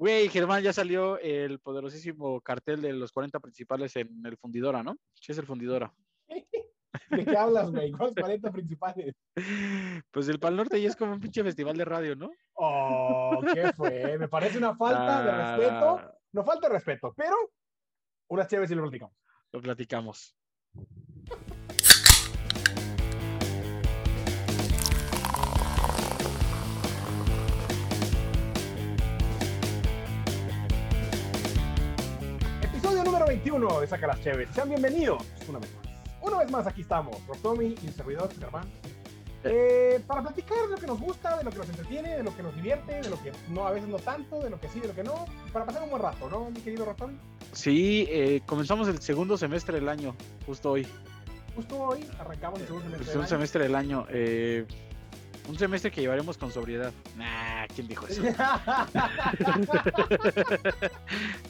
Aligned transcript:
Güey, 0.00 0.30
Germán, 0.30 0.62
ya 0.62 0.72
salió 0.72 1.18
el 1.18 1.58
poderosísimo 1.58 2.40
cartel 2.40 2.80
de 2.80 2.94
los 2.94 3.12
40 3.12 3.38
principales 3.38 3.94
en 3.96 4.24
el 4.24 4.38
Fundidora, 4.38 4.82
¿no? 4.82 4.96
Sí, 5.12 5.32
es 5.32 5.36
el 5.38 5.44
Fundidora. 5.44 5.92
¿De 7.10 7.24
qué 7.26 7.36
hablas, 7.36 7.70
güey? 7.70 7.92
¿Cuáles 7.92 8.14
40 8.14 8.50
principales? 8.50 9.14
Pues 10.10 10.28
el 10.30 10.40
Pal 10.40 10.56
Norte 10.56 10.80
ya 10.80 10.88
es 10.88 10.96
como 10.96 11.12
un 11.12 11.20
pinche 11.20 11.44
festival 11.44 11.76
de 11.76 11.84
radio, 11.84 12.16
¿no? 12.16 12.30
Oh, 12.54 13.42
¿qué 13.52 13.74
fue? 13.74 14.16
Me 14.16 14.26
parece 14.26 14.56
una 14.56 14.74
falta 14.74 15.22
de 15.22 15.30
Ah. 15.30 15.56
respeto. 15.58 16.14
No 16.32 16.44
falta 16.44 16.68
de 16.68 16.74
respeto, 16.74 17.12
pero 17.14 17.36
unas 18.30 18.48
chéves 18.48 18.70
y 18.70 18.76
lo 18.76 18.80
platicamos. 18.84 19.14
Lo 19.52 19.60
platicamos. 19.60 20.34
Número 33.20 33.26
21 33.38 33.80
de 33.82 33.86
Saca 33.86 34.06
las 34.06 34.20
Chéves. 34.22 34.48
Sean 34.54 34.70
bienvenidos 34.70 35.22
una 35.46 35.58
vez 35.58 35.70
más. 35.74 36.22
Una 36.22 36.38
vez 36.38 36.50
más 36.50 36.66
aquí 36.66 36.80
estamos, 36.80 37.14
Rotomi 37.26 37.74
y 37.82 37.86
el 37.86 37.92
servidor 37.92 38.30
Germán. 38.34 38.66
Eh, 39.44 40.00
para 40.06 40.22
platicar 40.22 40.56
de 40.62 40.68
lo 40.68 40.76
que 40.76 40.86
nos 40.86 40.98
gusta, 40.98 41.36
de 41.36 41.44
lo 41.44 41.50
que 41.50 41.58
nos 41.58 41.68
entretiene, 41.68 42.16
de 42.16 42.22
lo 42.22 42.34
que 42.34 42.42
nos 42.42 42.54
divierte, 42.54 42.94
de 43.02 43.10
lo 43.10 43.22
que 43.22 43.32
no, 43.50 43.66
a 43.66 43.72
veces 43.72 43.88
no 43.90 43.98
tanto, 43.98 44.40
de 44.40 44.48
lo 44.48 44.58
que 44.58 44.68
sí, 44.68 44.80
de 44.80 44.88
lo 44.88 44.94
que 44.94 45.02
no, 45.02 45.26
para 45.52 45.66
pasar 45.66 45.82
un 45.82 45.90
buen 45.90 46.02
rato, 46.02 46.30
¿no, 46.30 46.50
mi 46.50 46.60
querido 46.60 46.86
Rotomi? 46.86 47.14
Sí, 47.52 48.06
eh, 48.10 48.40
comenzamos 48.46 48.88
el 48.88 49.00
segundo 49.02 49.36
semestre 49.36 49.74
del 49.80 49.88
año, 49.90 50.14
justo 50.46 50.70
hoy. 50.72 50.86
Justo 51.56 51.78
hoy 51.78 52.06
arrancamos 52.18 52.60
el 52.60 52.66
segundo 52.66 52.86
El 52.86 52.92
semestre. 52.92 53.12
segundo 53.12 53.12
del 53.12 53.20
año. 53.20 53.28
semestre 53.28 53.62
del 53.64 53.74
año. 53.74 54.06
eh, 54.10 54.66
un 55.48 55.58
semestre 55.58 55.90
que 55.90 56.00
llevaremos 56.00 56.36
con 56.38 56.52
sobriedad. 56.52 56.92
Nah, 57.16 57.66
¿quién 57.74 57.88
dijo 57.88 58.06
eso? 58.06 58.22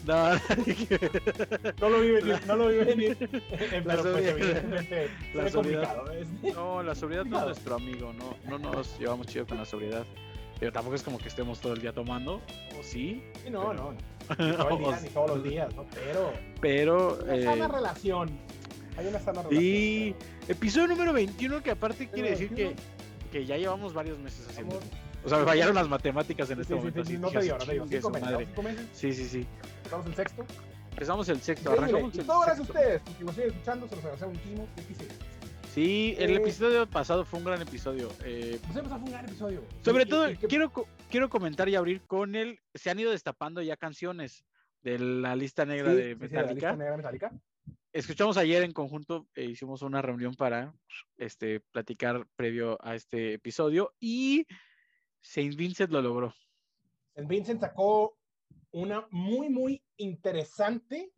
no, 0.05 0.29
no 1.79 1.89
lo 1.89 1.99
vi 2.01 2.11
venir, 2.11 2.39
no 2.47 2.55
lo 2.55 2.67
vi 2.69 2.77
venir. 2.77 3.17
La 3.21 3.27
Pero 3.29 3.81
pues 3.83 3.97
sobriedad- 4.01 4.37
evidentemente 4.37 5.09
la 5.33 5.49
sobriedad. 5.49 5.95
no, 6.55 6.83
la 6.83 6.95
sobriedad 6.95 7.25
no 7.25 7.39
es 7.39 7.45
nuestro 7.45 7.75
amigo, 7.75 8.13
no, 8.13 8.37
no 8.49 8.59
nos 8.71 8.97
llevamos 8.99 9.27
chido 9.27 9.45
con 9.45 9.57
la 9.57 9.65
sobriedad. 9.65 10.05
Pero 10.59 10.71
tampoco 10.71 10.95
es 10.95 11.01
como 11.03 11.17
que 11.17 11.27
estemos 11.27 11.59
todo 11.59 11.73
el 11.73 11.81
día 11.81 11.91
tomando, 11.91 12.35
o 12.79 12.83
sí, 12.83 13.23
Sí, 13.43 13.49
no, 13.49 13.69
Pero- 13.69 13.73
no. 13.73 13.93
Ni 14.37 14.51
todo 14.55 14.67
el 14.69 14.73
O 14.73 14.77
día, 14.77 14.99
ni 15.01 15.09
todos 15.09 15.29
los 15.31 15.43
días, 15.43 15.75
¿no? 15.75 15.85
Pero 15.93 16.33
pero... 16.61 17.19
una 17.23 17.35
eh, 17.35 17.43
sana 17.43 17.67
relación. 17.67 18.29
Hay 18.97 19.07
una 19.07 19.19
sana 19.19 19.41
relación. 19.41 19.59
Sí, 19.61 20.15
pero- 20.19 20.51
episodio 20.53 20.87
número 20.87 21.13
21 21.13 21.63
que 21.63 21.71
aparte 21.71 22.07
quiere 22.09 22.29
decir 22.31 22.49
que, 22.49 22.65
21. 22.65 22.75
que 22.75 23.00
ya 23.45 23.57
llevamos 23.57 23.93
varios 23.93 24.19
meses 24.19 24.47
haciendo. 24.49 24.79
O 25.23 25.29
sea, 25.29 25.37
me 25.39 25.45
fallaron 25.45 25.75
las 25.75 25.87
matemáticas 25.87 26.49
en 26.49 26.57
Sí, 26.57 26.61
este 26.61 26.73
sí, 26.73 26.77
momento. 26.79 27.05
sí, 27.05 27.11
sí, 27.13 27.17
no 27.19 27.29
te 27.29 27.41
digo, 27.41 27.57
no 27.57 27.65
te 27.65 27.71
digo. 27.73 27.83
"Chingue 27.85 27.97
Cinco 27.97 28.09
meses, 28.09 28.29
madre". 28.31 28.45
¿no? 28.45 28.49
Cinco 28.51 28.63
meses. 28.63 28.87
Sí, 28.93 29.13
sí, 29.13 29.25
sí. 29.27 29.47
Estamos 29.83 30.05
en 30.07 30.15
sexto. 30.15 30.45
Empezamos 30.91 31.29
el 31.29 31.41
sexto, 31.41 31.71
arrancamos 31.71 32.15
el 32.17 32.25
todo 32.25 32.39
gracias 32.41 32.59
a 32.59 32.63
sexto. 32.65 32.73
ustedes, 32.79 33.01
porque 33.05 33.23
siguen 33.33 33.49
escuchando, 33.51 33.87
se 33.87 33.95
los 33.95 34.03
muchísimo. 34.27 34.67
Sí, 35.73 36.15
el 36.19 36.31
Eh, 36.31 36.35
episodio 36.35 36.85
pasado 36.87 37.23
fue 37.23 37.39
un 37.39 37.45
gran 37.45 37.61
episodio. 37.61 38.09
eh, 38.25 38.59
Pues 38.65 38.75
empezó 38.75 38.95
a 38.95 38.97
fue 38.99 39.05
un 39.07 39.11
gran 39.13 39.25
episodio. 39.25 39.63
sobre 39.85 40.05
todo, 40.05 40.27
que- 40.27 40.47
quiero, 40.47 40.69
co- 40.71 40.87
quiero 41.09 41.29
comentar 41.29 41.69
y 41.69 41.75
abrir 41.75 42.01
con 42.07 42.35
él. 42.35 42.59
Se 42.73 42.89
han 42.89 42.99
ido 42.99 43.11
destapando 43.11 43.61
ya 43.61 43.77
canciones 43.77 44.43
de 44.83 44.99
la 44.99 45.35
lista 45.37 45.65
negra 45.65 45.91
sí, 45.91 45.95
de 45.95 46.03
sí, 46.03 46.09
sí, 46.09 46.19
la 46.19 46.41
Metallica. 46.41 46.51
lista 46.71 46.75
negra 46.75 46.97
Metallica. 46.97 47.31
Escuchamos 47.93 48.37
ayer 48.37 48.63
en 48.63 48.71
conjunto, 48.71 49.27
eh, 49.35 49.43
hicimos 49.45 49.81
una 49.81 50.01
reunión 50.01 50.33
para 50.35 50.73
este, 51.17 51.59
platicar 51.59 52.25
previo 52.37 52.77
a 52.81 52.95
este 52.95 53.33
episodio 53.33 53.93
y 53.99 54.45
Saint 55.19 55.55
Vincent 55.55 55.91
lo 55.91 56.01
logró. 56.01 56.33
En 57.15 57.27
Vincent 57.27 57.59
sacó 57.59 58.17
una 58.71 59.05
muy, 59.11 59.49
muy 59.49 59.83
interesante 59.97 61.11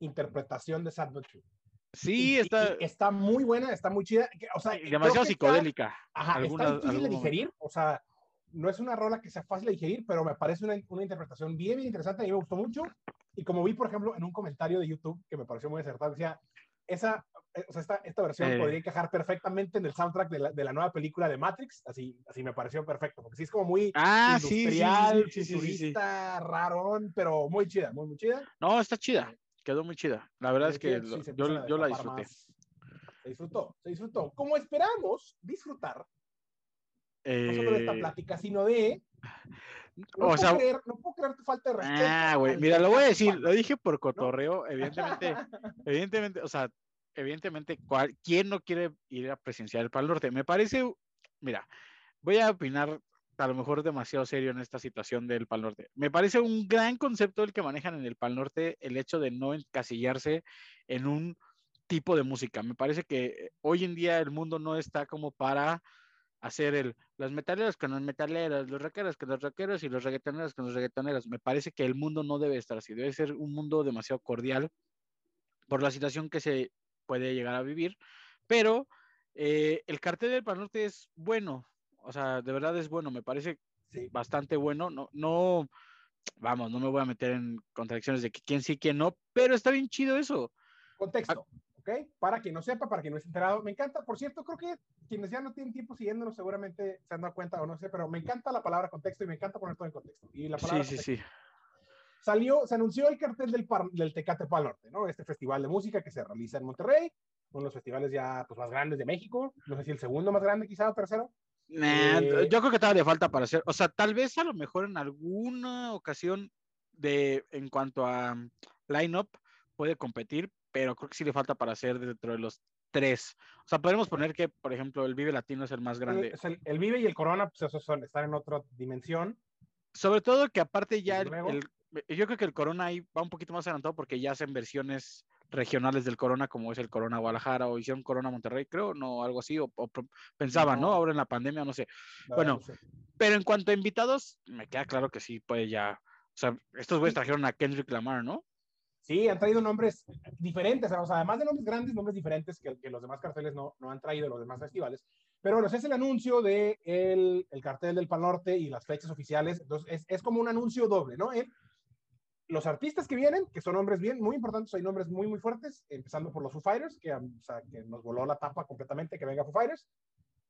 interpretación 0.00 0.82
de 0.82 0.90
Sad 0.90 1.10
But 1.12 1.28
True. 1.28 1.44
Sí, 1.92 2.32
Y- 2.32 2.36
está 2.38 2.76
y 2.80 2.84
está 2.84 3.10
muy 3.12 3.44
buena, 3.44 3.72
está 3.72 3.88
muy 3.88 4.02
chida. 4.04 4.28
O 4.56 4.60
sea, 4.60 4.72
demasiado 4.72 5.02
que 5.02 5.08
está- 5.08 5.24
psicodélica. 5.26 5.96
Ajá, 6.14 6.32
alguna- 6.34 6.64
está 6.64 6.78
difícil 6.80 7.02
de 7.04 7.08
digerir, 7.10 7.52
o 7.58 7.68
sea, 7.70 8.02
no 8.50 8.68
es 8.68 8.80
una 8.80 8.96
rola 8.96 9.20
que 9.20 9.30
sea 9.30 9.44
fácil 9.44 9.66
de 9.66 9.72
digerir, 9.72 10.04
pero 10.04 10.24
me 10.24 10.34
parece 10.34 10.64
una, 10.64 10.74
una 10.88 11.02
interpretación 11.02 11.56
bien, 11.56 11.76
bien 11.76 11.86
interesante, 11.86 12.22
a 12.22 12.24
mí 12.24 12.32
me 12.32 12.38
gustó 12.38 12.56
mucho, 12.56 12.82
y 13.34 13.44
como 13.44 13.64
vi, 13.64 13.74
por 13.74 13.86
ejemplo, 13.88 14.14
en 14.16 14.24
un 14.24 14.32
comentario 14.32 14.78
de 14.80 14.88
YouTube 14.88 15.22
que 15.28 15.36
me 15.36 15.44
pareció 15.44 15.70
muy 15.70 15.80
acertado, 15.80 16.10
decía, 16.12 16.40
esa, 16.86 17.24
eh, 17.54 17.64
o 17.68 17.72
sea, 17.72 17.80
esta, 17.82 17.94
esta 18.04 18.22
versión 18.22 18.52
Eh. 18.52 18.58
podría 18.58 18.78
encajar 18.78 19.10
perfectamente 19.10 19.78
en 19.78 19.86
el 19.86 19.94
soundtrack 19.94 20.28
de 20.30 20.38
la, 20.38 20.52
de 20.52 20.64
la 20.64 20.72
nueva 20.72 20.92
película 20.92 21.28
de 21.28 21.36
Matrix, 21.38 21.82
así, 21.86 22.18
así 22.26 22.42
me 22.42 22.52
pareció 22.52 22.84
perfecto, 22.84 23.22
porque 23.22 23.36
sí 23.36 23.44
es 23.44 23.50
como 23.50 23.64
muy 23.64 23.90
Ah, 23.94 24.36
sí, 24.40 24.48
sí, 24.48 24.58
sí, 24.58 24.66
industrial, 24.66 25.30
sí, 25.30 25.44
sí, 25.44 25.54
futurista, 25.54 26.40
rarón, 26.40 27.12
pero 27.14 27.48
muy 27.48 27.66
chida, 27.66 27.92
muy, 27.92 28.06
muy 28.08 28.16
chida. 28.16 28.42
No, 28.60 28.80
está 28.80 28.96
chida. 28.96 29.34
Quedó 29.64 29.84
muy 29.84 29.94
chida. 29.94 30.28
La 30.40 30.50
verdad 30.50 30.70
es 30.70 30.78
que 30.78 30.98
lo- 30.98 31.22
yo, 31.22 31.66
yo 31.68 31.78
la 31.78 31.86
disfruté. 31.86 32.22
más. 32.22 32.52
Se 33.22 33.28
disfrutó, 33.28 33.76
se 33.80 33.90
disfrutó. 33.90 34.32
Como 34.32 34.56
esperamos 34.56 35.38
disfrutar 35.40 36.04
no 37.24 37.54
solo 37.54 37.70
de 37.70 37.78
esta 37.78 37.92
Eh, 37.92 37.98
plática, 37.98 38.36
sino 38.36 38.64
de. 38.64 39.00
No, 39.94 40.06
o 40.16 40.18
puedo 40.18 40.36
sea, 40.38 40.56
creer, 40.56 40.80
no 40.86 40.96
puedo 40.96 41.14
creer 41.14 41.36
tu 41.36 41.44
falta 41.44 41.70
de 41.70 41.76
respeto. 41.76 42.04
ah, 42.06 42.34
güey, 42.36 42.56
mira, 42.56 42.78
lo 42.78 42.88
voy 42.90 43.04
a 43.04 43.08
decir, 43.08 43.34
lo 43.34 43.50
dije 43.50 43.76
por 43.76 43.98
cotorreo, 44.00 44.66
evidentemente, 44.66 45.36
evidentemente, 45.86 46.40
o 46.40 46.48
sea, 46.48 46.68
evidentemente, 47.14 47.78
cual- 47.86 48.16
¿quién 48.24 48.48
no 48.48 48.60
quiere 48.60 48.92
ir 49.10 49.30
a 49.30 49.36
presenciar 49.36 49.82
el 49.82 49.90
Pal 49.90 50.08
Norte? 50.08 50.30
Me 50.30 50.44
parece, 50.44 50.90
mira, 51.40 51.66
voy 52.22 52.38
a 52.38 52.50
opinar 52.50 53.00
a 53.38 53.46
lo 53.46 53.54
mejor 53.54 53.82
demasiado 53.82 54.24
serio 54.24 54.50
en 54.50 54.60
esta 54.60 54.78
situación 54.78 55.26
del 55.26 55.46
Pal 55.46 55.62
Norte. 55.62 55.88
Me 55.94 56.10
parece 56.10 56.40
un 56.40 56.68
gran 56.68 56.96
concepto 56.96 57.42
el 57.42 57.52
que 57.52 57.62
manejan 57.62 57.94
en 57.94 58.06
el 58.06 58.16
Pal 58.16 58.34
Norte, 58.34 58.76
el 58.80 58.96
hecho 58.96 59.18
de 59.18 59.30
no 59.30 59.52
encasillarse 59.52 60.44
en 60.86 61.06
un 61.06 61.36
tipo 61.86 62.16
de 62.16 62.22
música. 62.22 62.62
Me 62.62 62.74
parece 62.74 63.02
que 63.02 63.50
hoy 63.60 63.84
en 63.84 63.94
día 63.94 64.18
el 64.20 64.30
mundo 64.30 64.58
no 64.58 64.76
está 64.76 65.06
como 65.06 65.32
para 65.32 65.82
hacer 66.42 66.74
el 66.74 66.96
los 67.16 67.32
metaleros 67.32 67.76
con 67.76 67.92
los 67.92 68.02
metaleros, 68.02 68.68
los 68.68 68.82
rockeros 68.82 69.16
con 69.16 69.30
los 69.30 69.40
rockeros 69.40 69.82
y 69.84 69.88
los 69.88 70.04
reggaetoneros 70.04 70.54
con 70.54 70.66
los 70.66 70.74
reggaetoneros. 70.74 71.26
Me 71.28 71.38
parece 71.38 71.72
que 71.72 71.84
el 71.84 71.94
mundo 71.94 72.22
no 72.22 72.38
debe 72.38 72.56
estar 72.58 72.76
así, 72.76 72.94
debe 72.94 73.12
ser 73.12 73.32
un 73.32 73.52
mundo 73.52 73.84
demasiado 73.84 74.18
cordial 74.20 74.68
por 75.68 75.82
la 75.82 75.90
situación 75.90 76.28
que 76.28 76.40
se 76.40 76.72
puede 77.06 77.34
llegar 77.34 77.54
a 77.54 77.62
vivir, 77.62 77.96
pero 78.46 78.88
eh, 79.34 79.82
el 79.86 80.00
cartel 80.00 80.30
del 80.30 80.44
Pal 80.44 80.58
Norte 80.58 80.84
es 80.84 81.08
bueno, 81.14 81.64
o 81.98 82.12
sea, 82.12 82.42
de 82.42 82.52
verdad 82.52 82.76
es 82.76 82.88
bueno, 82.88 83.10
me 83.10 83.22
parece 83.22 83.58
Sí. 83.92 84.08
bastante 84.10 84.56
bueno, 84.56 84.88
no, 84.88 85.10
no, 85.12 85.68
vamos, 86.36 86.70
no 86.70 86.80
me 86.80 86.88
voy 86.88 87.02
a 87.02 87.04
meter 87.04 87.32
en 87.32 87.58
contradicciones 87.74 88.22
de 88.22 88.30
que 88.30 88.40
quién 88.40 88.62
sí, 88.62 88.78
quién 88.78 88.96
no, 88.96 89.18
pero 89.34 89.54
está 89.54 89.70
bien 89.70 89.88
chido 89.88 90.16
eso. 90.16 90.50
Contexto, 90.96 91.46
¿ok? 91.82 91.90
Para 92.18 92.40
quien 92.40 92.54
no 92.54 92.62
sepa, 92.62 92.88
para 92.88 93.02
quien 93.02 93.12
no 93.12 93.18
esté 93.18 93.28
enterado. 93.28 93.62
Me 93.62 93.72
encanta, 93.72 94.02
por 94.02 94.18
cierto, 94.18 94.44
creo 94.44 94.56
que 94.58 94.80
quienes 95.08 95.30
ya 95.30 95.40
no 95.40 95.52
tienen 95.52 95.72
tiempo 95.72 95.94
siguiéndonos 95.94 96.34
seguramente 96.34 97.00
se 97.06 97.14
han 97.14 97.20
dado 97.20 97.34
cuenta 97.34 97.60
o 97.60 97.66
no 97.66 97.76
sé, 97.76 97.88
pero 97.88 98.08
me 98.08 98.18
encanta 98.18 98.52
la 98.52 98.62
palabra 98.62 98.88
contexto 98.88 99.24
y 99.24 99.26
me 99.26 99.34
encanta 99.34 99.58
poner 99.58 99.76
todo 99.76 99.86
en 99.86 99.92
contexto. 99.92 100.26
Y 100.32 100.48
la 100.48 100.58
palabra 100.58 100.84
Sí, 100.84 100.96
sí, 100.96 101.16
sí. 101.16 101.22
salió, 102.20 102.66
se 102.66 102.74
anunció 102.76 103.08
el 103.08 103.18
cartel 103.18 103.50
del, 103.50 103.66
par- 103.66 103.90
del 103.90 104.14
Tecate 104.14 104.46
Pal 104.46 104.64
Norte, 104.64 104.90
¿no? 104.90 105.08
Este 105.08 105.24
festival 105.24 105.62
de 105.62 105.68
música 105.68 106.02
que 106.02 106.10
se 106.10 106.24
realiza 106.24 106.58
en 106.58 106.64
Monterrey, 106.64 107.12
uno 107.50 107.60
de 107.60 107.64
los 107.64 107.74
festivales 107.74 108.10
ya 108.12 108.44
pues, 108.48 108.56
más 108.58 108.70
grandes 108.70 108.98
de 108.98 109.04
México, 109.04 109.52
no 109.66 109.76
sé 109.76 109.84
si 109.84 109.90
el 109.90 109.98
segundo 109.98 110.32
más 110.32 110.42
grande 110.42 110.66
quizá 110.68 110.88
o 110.88 110.94
tercero. 110.94 111.32
Nah, 111.68 112.20
Eh, 112.20 112.48
yo 112.50 112.60
creo 112.60 112.70
que 112.70 112.78
todavía 112.78 113.04
falta 113.04 113.28
para 113.30 113.44
hacer, 113.44 113.62
o 113.66 113.72
sea, 113.72 113.88
tal 113.88 114.14
vez 114.14 114.36
a 114.38 114.44
lo 114.44 114.54
mejor 114.54 114.84
en 114.84 114.96
alguna 114.96 115.94
ocasión 115.94 116.50
de 116.92 117.44
en 117.50 117.68
cuanto 117.68 118.06
a 118.06 118.36
line-up 118.88 119.28
puede 119.76 119.96
competir, 119.96 120.52
pero 120.72 120.96
creo 120.96 121.08
que 121.08 121.16
sí 121.16 121.24
le 121.24 121.32
falta 121.32 121.54
para 121.54 121.72
hacer 121.72 121.98
dentro 121.98 122.32
de 122.32 122.38
los 122.38 122.60
tres. 122.90 123.36
O 123.60 123.68
sea, 123.68 123.78
podemos 123.78 124.08
poner 124.08 124.32
que, 124.34 124.48
por 124.48 124.72
ejemplo, 124.72 125.04
el 125.06 125.14
Vive 125.14 125.32
Latino 125.32 125.64
es 125.64 125.70
el 125.70 125.80
más 125.80 125.98
grande. 125.98 126.28
El, 126.28 126.34
es 126.34 126.44
el- 126.44 126.60
el 126.64 126.78
Vive 126.78 127.00
y 127.00 127.06
el 127.06 127.14
Corona, 127.14 127.48
pues 127.48 127.62
esos 127.62 127.84
son, 127.84 128.02
están 128.02 128.24
en 128.24 128.34
otra 128.34 128.62
dimensión. 128.72 129.38
Sobre 129.94 130.20
todo 130.22 130.48
que 130.48 130.60
aparte 130.60 131.02
ya 131.02 131.20
el, 131.20 131.60
yo 132.08 132.26
creo 132.26 132.38
que 132.38 132.44
el 132.46 132.54
Corona 132.54 132.86
ahí 132.86 133.00
va 133.16 133.22
un 133.22 133.28
poquito 133.30 133.52
más 133.52 133.66
adelantado 133.66 133.94
porque 133.94 134.18
ya 134.18 134.32
hacen 134.32 134.52
versiones 134.52 135.26
regionales 135.50 136.06
del 136.06 136.16
Corona, 136.16 136.48
como 136.48 136.72
es 136.72 136.78
el 136.78 136.88
Corona 136.88 137.18
Guadalajara 137.18 137.66
o 137.68 137.78
hicieron 137.78 138.02
Corona 138.02 138.30
Monterrey, 138.30 138.64
creo, 138.64 138.94
no, 138.94 139.22
algo 139.22 139.40
así, 139.40 139.58
o, 139.58 139.70
o 139.74 139.90
pensaban, 140.38 140.80
¿no? 140.80 140.86
No. 140.88 140.92
Ahora 140.94 141.10
en 141.10 141.18
la 141.18 141.26
pandemia, 141.26 141.62
no 141.64 141.74
sé. 141.74 141.86
la 142.28 142.36
Bueno, 142.36 142.56
verdad, 142.56 142.68
no 142.68 142.74
sé. 142.74 142.80
Pero 143.18 143.36
en 143.36 143.42
cuanto 143.42 143.70
a 143.70 143.74
invitados, 143.74 144.38
me 144.46 144.66
queda 144.66 144.86
claro 144.86 145.10
que 145.10 145.20
sí 145.20 145.40
puede 145.40 145.68
ya. 145.68 146.00
O 146.02 146.36
sea, 146.36 146.56
estos 146.72 146.98
güeyes 146.98 147.12
trajeron 147.14 147.44
a 147.44 147.52
Kendrick 147.52 147.90
Lamar, 147.90 148.24
¿no? 148.24 148.44
Sí, 149.02 149.26
han 149.28 149.38
traído 149.38 149.60
nombres 149.60 150.04
diferentes, 150.38 150.90
o 150.92 151.06
sea, 151.06 151.16
además 151.16 151.40
de 151.40 151.44
nombres 151.44 151.64
grandes, 151.66 151.92
nombres 151.92 152.14
diferentes 152.14 152.60
que, 152.60 152.78
que 152.78 152.88
los 152.88 153.02
demás 153.02 153.18
carteles 153.20 153.52
no, 153.52 153.74
no 153.80 153.90
han 153.90 154.00
traído, 154.00 154.28
los 154.28 154.38
demás 154.38 154.60
festivales. 154.60 155.04
Pero 155.40 155.56
bueno, 155.56 155.66
ese 155.66 155.78
es 155.78 155.84
el 155.84 155.92
anuncio 155.92 156.40
del 156.40 156.78
de 156.84 157.46
el 157.50 157.60
cartel 157.60 157.96
del 157.96 158.06
Pal 158.06 158.20
Norte 158.20 158.56
y 158.56 158.68
las 158.70 158.86
fechas 158.86 159.10
oficiales. 159.10 159.60
Entonces, 159.60 159.92
es, 159.92 160.04
es 160.06 160.22
como 160.22 160.40
un 160.40 160.46
anuncio 160.46 160.86
doble, 160.86 161.16
¿no? 161.16 161.32
En 161.32 161.50
los 162.46 162.66
artistas 162.66 163.08
que 163.08 163.16
vienen, 163.16 163.46
que 163.52 163.60
son 163.60 163.74
nombres 163.74 163.98
bien, 163.98 164.20
muy 164.20 164.36
importantes, 164.36 164.72
hay 164.74 164.82
nombres 164.82 165.08
muy, 165.08 165.26
muy 165.26 165.40
fuertes, 165.40 165.84
empezando 165.88 166.30
por 166.32 166.42
los 166.42 166.52
Foo 166.52 166.60
Fighters, 166.60 166.98
que, 167.00 167.12
o 167.12 167.20
sea, 167.40 167.62
que 167.68 167.82
nos 167.84 168.02
voló 168.04 168.24
la 168.24 168.36
tapa 168.36 168.66
completamente 168.66 169.18
que 169.18 169.26
venga 169.26 169.42
Foo 169.44 169.52
Fighters, 169.52 169.88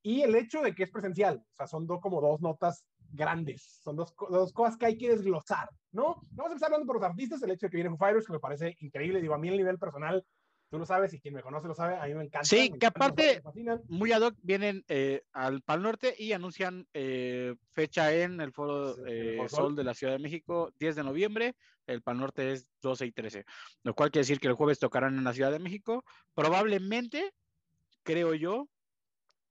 y 0.02 0.22
el 0.22 0.34
hecho 0.34 0.62
de 0.62 0.74
que 0.74 0.82
es 0.82 0.90
presencial, 0.90 1.38
o 1.50 1.54
sea, 1.54 1.66
son 1.66 1.86
do- 1.86 2.00
como 2.00 2.20
dos 2.20 2.40
notas 2.40 2.86
grandes, 3.12 3.80
son 3.82 3.96
dos, 3.96 4.14
dos 4.30 4.52
cosas 4.52 4.76
que 4.76 4.86
hay 4.86 4.98
que 4.98 5.10
desglosar, 5.10 5.68
¿no? 5.92 6.20
Vamos 6.30 6.50
a 6.50 6.52
empezar 6.52 6.66
hablando 6.66 6.86
por 6.86 6.96
los 6.96 7.04
artistas, 7.04 7.42
el 7.42 7.50
hecho 7.50 7.66
de 7.66 7.70
que 7.70 7.76
vienen 7.76 7.92
Foo 7.92 7.98
Fighters, 7.98 8.26
que 8.26 8.32
me 8.32 8.40
parece 8.40 8.76
increíble, 8.80 9.20
digo, 9.20 9.34
a 9.34 9.38
mí 9.38 9.48
a 9.48 9.52
nivel 9.52 9.78
personal, 9.78 10.24
tú 10.72 10.78
lo 10.78 10.86
sabes 10.86 11.12
y 11.12 11.20
quien 11.20 11.34
me 11.34 11.42
conoce 11.42 11.68
lo 11.68 11.74
sabe, 11.74 11.96
a 11.96 12.06
mí 12.06 12.14
me 12.14 12.24
encanta. 12.24 12.46
Sí, 12.46 12.70
me 12.72 12.78
que 12.78 12.86
aparte, 12.86 13.42
muy 13.88 14.10
ad 14.12 14.22
hoc, 14.22 14.34
vienen 14.42 14.82
eh, 14.88 15.22
al 15.34 15.60
Pal 15.60 15.82
Norte 15.82 16.14
y 16.18 16.32
anuncian 16.32 16.88
eh, 16.94 17.54
fecha 17.72 18.14
en 18.14 18.40
el 18.40 18.52
Foro 18.52 18.94
Sí, 18.94 19.02
el 19.04 19.40
eh. 19.40 19.48
Sol. 19.50 19.76
de 19.76 19.84
la 19.84 19.92
Ciudad 19.92 20.14
de 20.14 20.18
México, 20.18 20.72
10 20.80 20.96
de 20.96 21.04
noviembre. 21.04 21.56
El 21.86 22.00
Pal 22.00 22.16
Norte 22.16 22.52
es 22.52 22.66
12 22.80 23.04
y 23.04 23.12
13, 23.12 23.44
lo 23.82 23.94
cual 23.94 24.10
quiere 24.10 24.22
decir 24.22 24.40
que 24.40 24.48
el 24.48 24.54
jueves 24.54 24.78
tocarán 24.78 25.18
en 25.18 25.24
la 25.24 25.34
Ciudad 25.34 25.52
de 25.52 25.58
México. 25.58 26.04
Probablemente, 26.32 27.34
creo 28.02 28.32
yo, 28.32 28.66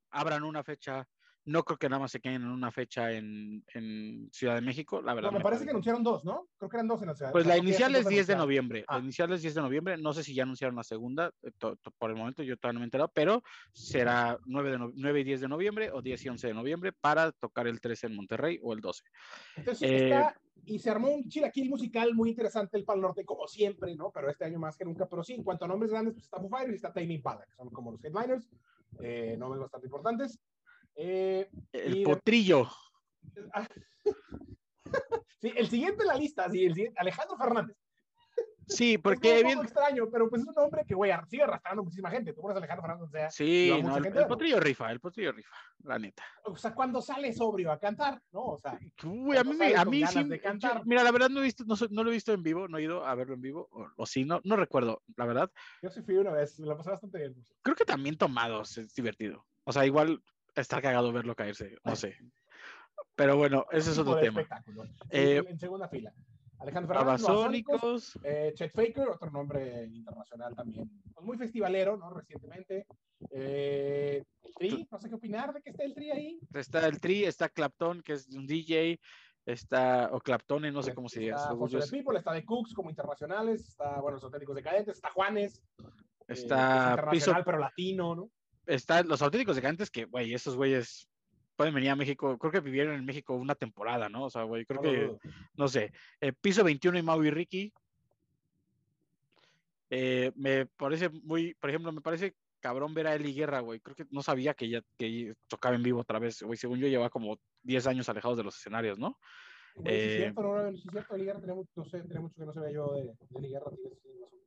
abran 0.10 0.44
una 0.44 0.64
fecha. 0.64 1.08
No 1.46 1.64
creo 1.64 1.78
que 1.78 1.90
nada 1.90 2.00
más 2.02 2.12
se 2.12 2.20
queden 2.20 2.44
en 2.44 2.50
una 2.50 2.72
fecha 2.72 3.12
en, 3.12 3.64
en 3.74 4.30
Ciudad 4.32 4.56
de 4.56 4.62
México, 4.62 5.02
la 5.02 5.16
verdad. 5.16 5.30
No, 5.30 5.34
me 5.34 5.40
me 5.40 5.44
parece 5.44 5.62
que 5.62 5.66
parece- 5.66 5.72
anunciaron 5.72 6.04
dos, 6.04 6.24
¿no? 6.24 6.48
Creo 6.58 6.70
que 6.70 6.78
eran 6.78 6.88
dos 6.88 7.02
en 7.02 7.08
la 7.08 7.16
ciudad. 7.16 7.32
Pues 7.32 7.48
la 7.48 7.54
creo 7.54 7.64
que 7.64 7.68
ya 7.68 7.74
inicial 7.74 7.96
es 7.96 8.04
dos 8.04 8.10
10 8.12 8.28
de 8.28 8.36
noviembre. 8.36 8.86
Ah. 8.88 8.98
La 8.98 9.04
inicial 9.04 9.34
es 9.34 9.42
10 9.42 9.56
de 9.56 9.62
noviembre. 9.62 9.98
No 9.98 10.14
sé 10.14 10.24
si 10.24 10.36
ya 10.36 10.44
anunciaron 10.44 10.76
la 10.76 10.84
segunda 10.84 11.32
eh, 11.42 11.52
to- 11.58 11.76
to- 11.78 11.92
por 11.98 12.12
el 12.12 12.16
momento, 12.18 12.44
yo 12.44 12.58
todavía 12.58 12.74
no 12.76 12.80
me 12.82 12.84
he 12.84 12.88
enterado, 12.88 13.12
pero 13.14 13.42
será 13.74 14.38
9, 14.46 14.72
de 14.72 14.78
no- 14.78 14.92
9 14.94 15.20
y 15.20 15.24
10 15.24 15.42
de 15.42 15.48
noviembre 15.48 15.90
o 15.92 16.02
10 16.04 16.24
y 16.26 16.30
11 16.30 16.48
de 16.48 16.54
noviembre 16.54 16.92
para 16.94 17.32
tocar 17.32 17.66
el 17.68 17.82
13 17.82 18.06
en 18.08 18.16
Monterrey 18.16 18.60
o 18.62 18.74
el 18.74 18.80
12. 18.82 19.04
Entonces 19.58 19.90
Eh, 19.90 20.10
está, 20.10 20.40
y 20.66 20.78
se 20.78 20.92
armó 20.92 21.10
un 21.10 21.28
chilaquil 21.28 21.68
musical 21.70 22.14
muy 22.14 22.30
interesante 22.30 22.78
el 22.78 22.84
Pal 22.86 23.02
Norte, 23.02 23.26
como 23.26 23.48
siempre, 23.48 23.96
¿no? 23.96 24.12
Pero 24.14 24.30
este 24.30 24.46
año 24.46 24.60
más 24.60 24.78
que 24.78 24.86
nunca. 24.86 25.08
Pero 25.10 25.24
sí, 25.24 25.34
en 25.34 25.44
cuanto 25.44 25.66
a 25.66 25.68
nombres 25.68 25.90
grandes, 25.92 26.14
pues 26.14 26.26
está 26.26 26.38
Foo 26.40 26.50
Fighters 26.50 26.74
y 26.74 26.76
está 26.76 26.94
Tame 26.94 27.14
Impala, 27.16 27.44
que 27.48 27.56
son 27.56 27.70
como 27.72 27.92
los 27.92 28.04
headliners, 28.06 28.48
eh, 29.00 29.36
nombres 29.40 29.60
bastante 29.62 29.88
importantes. 29.88 30.40
Eh, 30.96 31.50
El 31.72 31.94
de- 31.96 32.04
potrillo. 32.04 32.68
ah, 33.54 33.68
sí, 35.42 35.52
el 35.56 35.68
siguiente 35.70 36.04
en 36.04 36.08
la 36.08 36.16
lista, 36.16 36.50
sí, 36.50 36.66
el 36.66 36.74
siguiente, 36.74 37.00
Alejandro 37.00 37.38
Fernández. 37.38 37.78
Sí, 38.68 38.94
Es 38.94 39.02
porque 39.02 39.40
un 39.40 39.44
bien. 39.44 39.54
poco 39.58 39.64
extraño, 39.66 40.10
pero 40.10 40.30
pues 40.30 40.44
es 40.44 40.48
un 40.48 40.54
nombre 40.54 40.86
que, 40.88 40.94
güey, 40.96 41.12
sigue 41.28 41.44
arrastrando 41.44 41.84
muchísima 41.84 42.10
gente. 42.10 42.32
Tú 42.32 42.40
pones 42.42 42.56
Alejandro 42.56 42.84
Fernández, 42.84 43.08
o 43.10 43.12
sea, 43.12 43.30
Sí, 43.30 43.70
no, 43.84 43.98
el, 43.98 44.28
potrillo 44.28 44.60
rifa, 44.62 44.90
el 44.92 45.00
potrillo 45.02 45.34
rifa, 45.34 45.54
la 45.84 46.00
neta. 46.00 46.24
o 46.46 46.56
sea, 46.56 46.74
cuando 46.74 47.02
sale 47.02 47.34
sobrio 47.34 47.70
a 47.72 47.80
cantar, 47.80 48.22
¿no? 48.32 48.42
O 48.44 48.60
sea, 48.60 48.80
Uy, 49.04 49.36
a 49.36 49.44
mí, 49.44 49.58
a 49.76 49.84
mí 49.84 50.06
sí. 50.08 50.24
de 50.24 50.38
yo- 50.38 50.44
cantar. 50.44 50.86
mira, 50.86 51.04
la 51.04 51.12
verdad 51.12 51.30
no 51.30 51.42
he 51.42 51.44
visto, 51.44 51.66
no, 51.66 51.76
no 51.90 52.04
lo 52.04 52.12
he 52.12 52.14
visto 52.14 52.32
en 52.32 52.44
vivo, 52.44 52.70
no 52.70 52.78
he 52.78 52.84
ido 52.84 53.06
a 53.06 53.14
verlo 53.16 53.34
en 53.34 53.42
vivo, 53.42 53.68
o, 53.72 53.88
o 53.98 54.06
sí, 54.06 54.24
no, 54.24 54.40
no 54.46 54.56
recuerdo, 54.56 55.02
la 55.18 55.26
verdad. 55.26 55.52
yo 55.82 55.90
sí 55.90 56.02
fui 56.04 56.16
una 56.16 56.32
vez, 56.32 56.58
me 56.60 56.68
la 56.68 56.78
pasé 56.78 56.92
bastante 56.92 57.18
bien. 57.18 57.36
Creo 57.64 57.76
que 57.76 57.84
también 57.86 58.16
tomados 58.16 58.78
es 58.78 58.94
divertido. 58.94 59.46
O 59.66 59.74
sea, 59.74 59.86
igual 59.86 60.24
está 60.56 60.82
cagado 60.82 61.12
verlo 61.12 61.36
caerse, 61.36 61.78
no 61.84 61.96
sé. 61.96 62.18
Pero 63.16 63.38
bueno, 63.38 63.66
ese 63.72 63.92
es 63.92 63.98
otro 63.98 64.16
de 64.16 64.24
tema. 64.24 64.48
Eh, 65.10 65.44
en, 65.48 65.60
segunda 65.60 65.88
fila. 65.88 66.14
Alejandro 66.60 66.94
Fernández, 66.94 67.24
Babasónicos. 67.24 68.20
eh, 68.24 68.52
Chet 68.56 68.72
Faker, 68.72 69.10
otro 69.10 69.32
nombre 69.32 69.86
internacional 69.86 70.56
también, 70.56 70.90
pues 71.14 71.26
muy 71.26 71.38
festivalero, 71.38 71.98
¿no? 71.98 72.12
Recientemente. 72.12 72.86
Eh, 73.32 74.24
el 74.44 74.54
Tri, 74.56 74.88
no 74.92 75.00
sé 75.00 75.10
qué 75.10 75.16
opinar 75.16 75.54
de 75.54 75.62
que 75.62 75.72
esté 75.72 75.86
el 75.86 75.96
Tri 75.96 76.12
ahí. 76.12 76.40
Está 76.54 76.88
el 76.88 77.00
Tri, 77.00 77.26
está 77.26 77.50
Clapton, 77.50 78.02
que 78.04 78.14
es 78.14 78.28
un 78.30 78.46
DJ, 78.46 79.00
está, 79.46 80.10
o 80.12 80.20
Claptone, 80.20 80.72
no 80.72 80.84
sé 80.84 80.94
cómo 80.94 81.10
se 81.10 81.22
diga. 81.22 81.38
Está 81.38 81.56
the 81.68 81.78
es- 81.80 81.90
People, 81.92 82.18
está 82.18 82.34
de 82.34 82.46
Cooks 82.46 82.74
como 82.74 82.90
internacionales, 82.90 83.68
está, 83.70 84.00
bueno, 84.00 84.16
los 84.16 84.24
auténticos 84.24 84.56
decadentes, 84.56 84.96
está 84.96 85.10
Juanes. 85.12 85.58
eh, 85.58 85.84
que 86.28 86.34
es 86.34 86.40
Está 86.40 86.92
internacional, 86.92 87.10
Piso, 87.12 87.34
pero 87.46 87.58
latino, 87.58 88.16
¿no? 88.16 88.30
Está 88.72 89.04
los 89.04 89.22
auténticos 89.22 89.56
decadentes 89.56 89.90
que, 89.90 90.06
güey, 90.06 90.34
esos 90.34 90.56
güeyes 90.56 91.08
pueden 91.56 91.74
venir 91.74 91.92
a 91.92 91.96
México, 91.96 92.38
creo 92.38 92.52
que 92.52 92.60
vivieron 92.60 92.96
en 92.96 93.06
México 93.06 93.36
una 93.36 93.56
temporada, 93.56 94.10
¿no? 94.10 94.26
O 94.26 94.30
sea, 94.30 94.44
güey, 94.44 94.66
creo 94.66 94.82
que, 94.82 95.16
no 95.56 95.68
sé, 95.68 95.92
eh, 96.20 96.34
Piso 96.34 96.64
21 96.64 96.98
y 96.98 97.02
Mau 97.04 97.24
y 97.24 97.30
Ricky. 97.30 97.74
Eh, 99.90 100.32
me 100.36 100.66
parece 100.66 101.10
muy, 101.10 101.54
por 101.56 101.70
ejemplo, 101.70 101.92
me 101.92 102.02
parece 102.02 102.36
cabrón 102.62 102.94
ver 102.94 103.08
a 103.08 103.16
Eli 103.16 103.34
Guerra, 103.34 103.60
güey. 103.60 103.80
Creo 103.80 103.96
que 103.96 104.06
no 104.10 104.24
sabía 104.24 104.54
que 104.54 104.70
ya 104.70 104.82
que 104.98 105.36
tocaba 105.48 105.76
en 105.76 105.84
vivo 105.84 106.00
otra 106.00 106.20
vez, 106.20 106.42
güey. 106.42 106.58
Según 106.58 106.80
yo, 106.80 106.88
llevaba 106.88 107.10
como 107.10 107.38
10 107.64 107.88
años 107.88 108.08
alejados 108.08 108.38
de 108.38 108.44
los 108.44 108.58
escenarios, 108.58 108.98
¿no? 108.98 109.20
Güey, 109.76 109.94
sí 109.94 110.06
es 110.06 110.14
Eh, 110.14 110.18
cierto, 110.18 110.42
no, 110.42 110.62
no, 110.64 110.68
es 110.70 110.82
cierto, 110.82 111.16
Eli 111.16 111.26
Guerra 111.26 111.40
tenía 111.42 111.56
mucho, 111.56 111.72
no 111.76 111.86
sé, 111.86 112.02
tenía 112.02 112.22
mucho 112.22 112.36
que 112.36 112.46
no 112.46 112.54
se 112.54 112.60
veía 112.60 112.74
yo 112.76 112.94
de, 112.94 113.04
de 113.04 113.40
Eli 113.40 113.50
Guerra, 113.50 113.66
tienes 113.72 113.92
razón. 114.04 114.41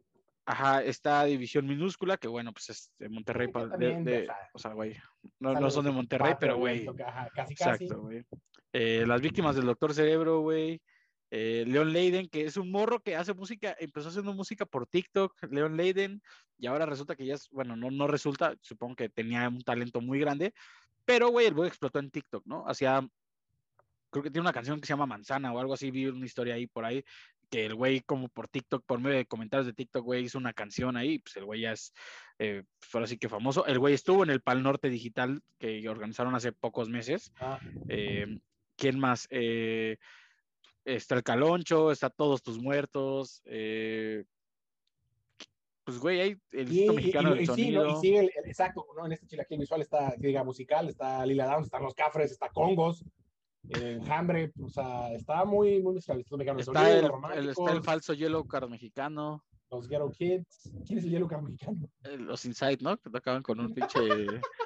Ajá, 0.46 0.82
está 0.82 1.24
División 1.24 1.66
Minúscula, 1.66 2.18
que 2.18 2.28
bueno, 2.28 2.52
pues 2.52 2.68
es 2.70 2.90
de 2.98 3.08
Monterrey, 3.08 3.48
Sí, 3.48 3.78
de- 3.78 4.02
de- 4.02 4.28
o 4.52 4.58
sea, 4.58 4.72
güey, 4.74 4.94
no, 5.38 5.54
no 5.58 5.70
son 5.70 5.86
de 5.86 5.90
Monterrey, 5.90 6.34
pero 6.38 6.58
güey, 6.58 6.84
Casi, 6.84 7.54
casi. 7.54 7.84
exacto, 7.84 8.02
güey. 8.02 8.24
Eh, 8.72 9.04
las 9.06 9.20
víctimas 9.22 9.56
del 9.56 9.66
Doctor 9.66 9.94
Cerebro, 9.94 10.40
güey. 10.40 10.82
Eh, 11.30 11.64
Leon 11.66 11.92
Leiden, 11.92 12.28
que 12.28 12.44
es 12.44 12.56
un 12.56 12.70
morro 12.70 13.00
que 13.00 13.16
hace 13.16 13.32
música, 13.34 13.74
empezó 13.80 14.08
haciendo 14.10 14.34
música 14.34 14.66
por 14.66 14.86
TikTok, 14.86 15.34
Leon 15.50 15.76
Leiden, 15.76 16.22
y 16.58 16.66
ahora 16.66 16.86
resulta 16.86 17.16
que 17.16 17.24
ya 17.26 17.34
es, 17.34 17.48
bueno, 17.50 17.74
no, 17.74 17.90
no 17.90 18.06
resulta, 18.06 18.54
supongo 18.60 18.94
que 18.96 19.08
tenía 19.08 19.48
un 19.48 19.62
talento 19.62 20.00
muy 20.00 20.20
grande, 20.20 20.52
pero, 21.04 21.28
güey, 21.30 21.46
el 21.46 21.54
güey 21.54 21.68
explotó 21.68 21.98
en 21.98 22.10
TikTok, 22.10 22.44
¿no? 22.46 22.64
Hacía, 22.68 23.04
creo 24.10 24.22
que 24.22 24.30
tiene 24.30 24.42
una 24.42 24.52
canción 24.52 24.78
que 24.80 24.86
se 24.86 24.92
llama 24.92 25.06
Manzana 25.06 25.52
o 25.52 25.58
algo 25.58 25.74
así, 25.74 25.90
vi 25.90 26.06
una 26.06 26.24
historia 26.26 26.54
ahí 26.54 26.66
por 26.68 26.84
ahí, 26.84 27.02
que 27.50 27.66
el 27.66 27.74
güey 27.74 28.00
como 28.00 28.28
por 28.28 28.48
TikTok, 28.48 28.84
por 28.86 29.00
medio 29.00 29.16
de 29.16 29.26
comentarios 29.26 29.66
de 29.66 29.72
TikTok, 29.72 30.04
güey, 30.04 30.24
hizo 30.24 30.38
una 30.38 30.52
canción 30.52 30.96
ahí, 30.96 31.18
pues 31.18 31.36
el 31.36 31.44
güey 31.44 31.60
ya 31.62 31.72
es, 31.72 31.92
eh, 32.38 32.62
pues, 32.80 32.94
ahora 32.94 33.06
sí 33.06 33.18
que 33.18 33.28
famoso. 33.28 33.66
El 33.66 33.78
güey 33.78 33.94
estuvo 33.94 34.22
en 34.24 34.30
el 34.30 34.40
Pal 34.40 34.62
Norte 34.62 34.88
Digital 34.88 35.40
que 35.58 35.88
organizaron 35.88 36.34
hace 36.34 36.52
pocos 36.52 36.88
meses. 36.88 37.32
Ah, 37.40 37.58
Eh, 37.88 38.26
¿Quién 38.76 38.98
más? 38.98 39.26
Eh, 39.30 39.96
está 40.84 41.14
el 41.14 41.22
Caloncho, 41.22 41.92
está 41.92 42.10
Todos 42.10 42.42
tus 42.42 42.58
muertos. 42.58 43.40
eh, 43.46 44.24
pues, 45.84 45.98
güey, 45.98 46.20
hay 46.20 46.36
el 46.52 46.72
y, 46.72 46.76
Instituto 46.78 46.92
y- 46.92 46.96
Mexicano 46.96 47.28
y- 47.28 47.32
del 47.34 47.42
y 47.42 47.46
sí, 47.46 47.50
¿no? 47.50 47.56
Sonido. 47.82 47.98
y 47.98 48.00
sigue, 48.00 48.18
el, 48.20 48.30
el- 48.36 48.46
exacto, 48.50 48.86
¿no? 48.96 49.04
En 49.06 49.12
este 49.12 49.26
chilaquil 49.26 49.58
visual 49.58 49.82
está, 49.82 50.14
que 50.18 50.26
diga, 50.28 50.42
musical, 50.42 50.88
está 50.88 51.24
Lila 51.26 51.44
Downs, 51.46 51.66
están 51.66 51.82
los 51.82 51.94
Cafres, 51.94 52.30
está 52.32 52.48
Congos, 52.48 53.04
Enjambre, 53.70 54.52
o 54.62 54.68
sea, 54.68 55.12
está 55.14 55.44
muy, 55.44 55.82
muy 55.82 55.94
Instituto 55.94 56.36
Mexicano 56.36 56.60
Está 56.60 56.92
el, 57.34 57.48
está 57.48 57.72
el 57.72 57.82
falso 57.82 58.12
Yellow 58.12 58.46
Card 58.46 58.68
mexicano. 58.68 59.44
los 59.70 59.88
Ghetto 59.88 60.10
Kids. 60.10 60.70
¿Quién 60.86 60.98
es 60.98 61.04
el 61.04 61.10
Yellow 61.10 61.28
Card 61.28 61.42
mexicano? 61.42 61.88
eh, 62.04 62.18
Los 62.18 62.44
Inside, 62.44 62.78
¿no? 62.80 62.96
Que 62.98 63.10
tocaban 63.10 63.42
con 63.42 63.60
un 63.60 63.72
pinche. 63.72 63.98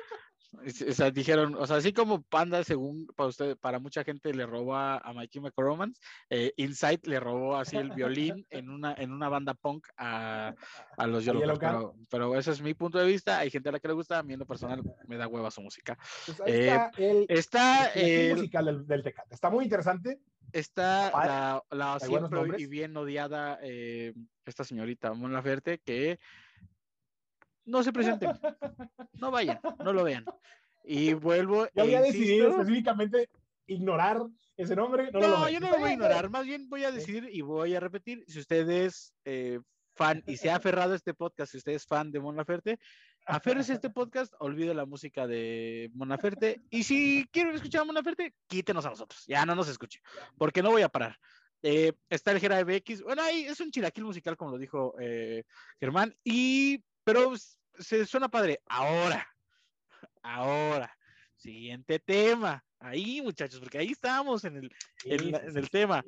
O 0.51 0.93
sea, 0.93 1.11
dijeron, 1.11 1.55
o 1.57 1.67
sea, 1.67 1.77
así 1.77 1.93
como 1.93 2.23
Panda, 2.23 2.65
según 2.65 3.07
para 3.15 3.29
usted, 3.29 3.57
para 3.59 3.79
mucha 3.79 4.03
gente 4.03 4.33
le 4.33 4.47
robó 4.47 4.77
a, 4.77 5.03
Chemical 5.29 5.65
Romance, 5.65 6.01
eh, 6.31 6.53
Inside 6.57 7.01
le 7.05 7.21
robó 7.21 7.57
así 7.57 7.77
el 7.77 7.91
violín 7.91 8.47
en 8.51 8.71
una, 8.71 8.95
en 8.95 9.13
una 9.13 9.29
banda 9.29 9.53
punk 9.55 9.87
a, 9.99 10.55
a 10.97 11.07
los 11.07 11.25
Yellow 11.25 11.59
pero, 11.59 11.95
pero 12.11 12.37
ese 12.37 12.53
es 12.53 12.63
mi 12.63 12.73
punto 12.75 12.99
de 12.99 13.07
vista. 13.07 13.39
Hay 13.39 13.51
gente 13.51 13.69
a 13.69 13.73
la 13.73 13.81
que 13.81 13.89
le 13.89 13.95
gusta, 13.95 14.19
a 14.19 14.23
mí 14.23 14.33
en 14.33 14.39
lo 14.41 14.47
personal 14.47 14.83
me 15.07 15.17
da 15.17 15.29
hueva 15.29 15.51
su 15.51 15.61
música. 15.61 15.99
Pues 16.27 16.41
Eh, 16.47 16.67
está 16.67 16.91
el, 16.97 17.27
Está, 17.29 17.87
el 17.93 18.11
el- 18.31 18.35
musical 18.37 18.65
del, 18.65 18.87
del 18.87 19.03
Tecate. 19.03 19.35
Está 19.35 19.51
muy 19.51 19.65
interesante. 19.65 20.19
está 20.53 21.11
la, 21.11 21.63
la 21.71 22.01
siempre 22.01 22.41
y 22.59 22.67
bien 22.67 22.97
odiada 22.97 23.59
eh, 23.63 24.15
esta 24.47 24.65
señorita 24.65 25.13
Mon 25.13 25.33
Laferte 25.35 25.79
que 25.79 26.19
no 27.69 27.83
se 27.83 27.93
presenten, 27.93 28.31
no 29.15 29.31
vayan, 29.31 29.61
no 29.85 29.93
lo 29.93 30.05
vean. 30.05 30.25
Y 30.85 31.13
vuelvo. 31.13 31.67
Yo 31.67 31.71
e 31.75 31.81
había 31.83 32.01
decidido 32.01 32.49
insisto- 32.49 32.61
específicamente 32.63 33.29
ignorar 33.67 34.23
ese 34.57 34.75
nombre. 34.75 35.11
No, 35.13 35.21
No, 35.21 35.29
lo 35.29 35.49
yo 35.49 35.61
no 35.61 35.71
lo 35.71 35.79
voy 35.79 35.91
a 35.91 35.93
ignorar, 35.93 36.31
más 36.31 36.45
bien 36.45 36.69
voy 36.69 36.85
a 36.85 36.91
decidir 36.91 37.29
y 37.31 37.43
voy 37.43 37.75
a 37.75 37.81
repetir. 37.81 38.25
Si 38.27 38.39
usted 38.41 38.69
es 38.69 39.13
eh, 39.25 39.61
fan 39.95 40.23
y 40.27 40.37
se 40.37 40.51
ha 40.51 40.57
aferrado 40.57 40.93
a 40.95 40.97
este 40.97 41.15
podcast, 41.15 41.53
si 41.53 41.59
usted 41.59 41.73
es 41.73 41.85
fan 41.85 42.11
de 42.11 42.21
Mon 42.21 42.37
Laferte, 42.37 42.79
aférrese 43.27 43.73
a 43.73 43.75
este 43.75 43.91
podcast, 43.91 44.33
olvide 44.39 44.73
la 44.73 44.87
música 44.87 45.27
de 45.27 45.91
Mon 45.95 46.09
Laferte. 46.09 46.63
Y 46.71 46.85
si 46.85 47.27
quieren 47.31 47.55
escuchar 47.55 47.83
a 47.83 47.85
Mon 47.85 47.95
Laferte, 47.95 48.35
quítenos 48.47 48.87
a 48.87 48.91
nosotros, 48.91 49.25
ya 49.27 49.45
no 49.45 49.55
nos 49.55 49.69
escuche, 49.69 50.01
porque 50.39 50.63
no 50.63 50.71
voy 50.71 50.83
a 50.83 50.89
parar. 50.89 51.17
Eh, 51.63 51.93
está 52.09 52.31
el 52.31 52.39
Gera 52.39 52.63
BX, 52.63 53.03
bueno, 53.03 53.21
ahí 53.23 53.45
es 53.45 53.61
un 53.61 53.71
chilaquil 53.73 54.05
musical, 54.05 54.37
como 54.37 54.53
lo 54.53 54.59
dijo 54.59 54.95
eh, 55.01 55.43
Germán, 55.81 56.15
y, 56.23 56.85
pero 57.09 57.33
se 57.79 58.05
suena 58.05 58.29
padre. 58.29 58.61
Ahora, 58.67 59.27
ahora, 60.23 60.95
siguiente 61.37 61.99
tema. 61.99 62.63
Ahí, 62.79 63.23
muchachos, 63.23 63.61
porque 63.61 63.79
ahí 63.79 63.93
estamos 63.93 64.45
en 64.45 64.57
el, 64.57 64.73
Sí, 64.99 65.13
en 65.13 65.19
sí, 65.19 65.29
en 65.29 65.57
el 65.57 65.65
sí, 65.65 65.71
tema. 65.71 66.05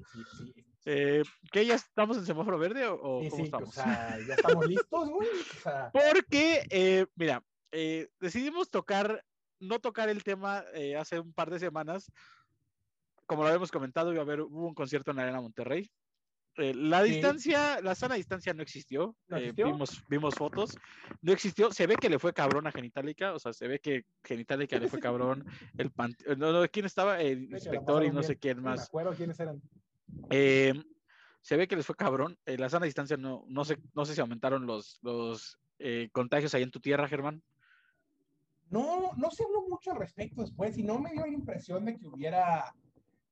Eh, 0.85 1.23
¿Que 1.50 1.64
ya 1.64 1.76
estamos 1.76 2.19
en 2.19 2.26
semáforo 2.26 2.59
verde 2.59 2.87
o, 2.87 2.99
cómo 2.99 3.45
estamos? 3.45 3.69
o 3.71 3.73
sea, 3.73 4.19
ya 4.26 4.35
estamos 4.35 4.66
listos, 4.66 5.09
güey. 5.09 5.28
O 5.28 5.62
sea, 5.62 5.90
Porque, 6.26 6.66
eh, 6.69 7.07
mira, 7.14 7.42
eh, 7.73 8.11
decidimos 8.21 8.71
tocar, 8.71 9.25
no 9.59 9.80
tocar 9.80 10.11
el 10.11 10.23
tema 10.23 10.64
eh, 10.75 10.97
hace 10.97 11.19
un 11.19 11.33
par 11.33 11.50
de 11.50 11.61
semanas. 11.61 12.12
Como 13.25 13.42
lo 13.42 13.49
habíamos 13.49 13.71
comentado, 13.71 14.12
iba 14.12 14.21
a 14.21 14.25
haber, 14.25 14.42
hubo 14.42 14.66
un 14.66 14.75
concierto 14.75 15.12
en 15.12 15.16
la 15.16 15.23
Arena 15.23 15.40
Monterrey. 15.40 15.90
Eh, 16.57 16.75
la 16.75 17.04
Sí. 17.04 17.12
distancia, 17.12 17.80
la 17.80 17.95
sana 17.95 18.16
distancia 18.16 18.52
no 18.52 18.62
existió. 18.62 19.16
¿No 19.28 19.37
Eh, 19.37 19.40
existió? 19.40 19.66
vimos, 19.66 20.02
vimos 20.09 20.35
fotos. 20.35 20.76
No 21.23 21.33
existió. 21.33 21.73
Se 21.73 21.87
ve 21.87 21.97
que 21.97 22.11
le 22.11 22.19
fue 22.19 22.33
cabrón 22.33 22.66
a 22.66 22.73
Genitalica. 22.73 23.33
O 23.35 23.38
sea, 23.38 23.52
se 23.52 23.69
ve 23.69 23.78
que 23.80 24.04
Genitalica 24.25 24.78
le 24.78 24.88
fue 24.88 24.99
cabrón. 25.07 25.45
El 25.78 25.90
pan- 25.90 26.16
no, 26.37 26.52
no, 26.52 26.69
¿Quién 26.69 26.87
estaba? 26.87 27.21
El 27.21 27.52
inspector 27.52 28.04
y 28.04 28.11
no 28.11 28.23
sé 28.23 28.37
quién 28.37 28.57
No 28.59 28.62
me 28.64 28.71
más. 28.71 28.88
acuerdo 28.88 29.12
quiénes 29.14 29.38
eran. 29.40 29.62
Eh, 30.30 30.75
se 31.40 31.57
ve 31.57 31.66
que 31.69 31.76
les 31.76 31.87
fue 31.87 31.95
cabrón. 31.95 32.37
Eh, 32.45 32.59
la 32.59 32.69
sana 32.69 32.85
distancia 32.87 33.16
no, 33.16 33.45
no 33.49 33.64
sé, 33.64 33.78
no 33.95 34.04
sé 34.04 34.14
si 34.14 34.21
aumentaron 34.21 34.66
los, 34.66 34.99
los 35.02 35.59
eh, 35.78 36.11
contagios 36.12 36.52
ahí 36.54 36.62
en 36.62 36.71
tu 36.71 36.80
tierra, 36.80 37.09
Germán. 37.09 37.42
No, 38.71 39.12
no 39.16 39.30
se 39.30 39.42
habló 39.45 39.62
mucho 39.69 39.90
al 39.92 39.99
respecto 39.99 40.42
después 40.42 40.76
y 40.78 40.83
no 40.83 40.99
me 41.00 41.11
dio 41.12 41.23
la 41.23 41.33
impresión 41.33 41.85
de 41.85 41.97
que 41.99 42.07
hubiera 42.07 42.73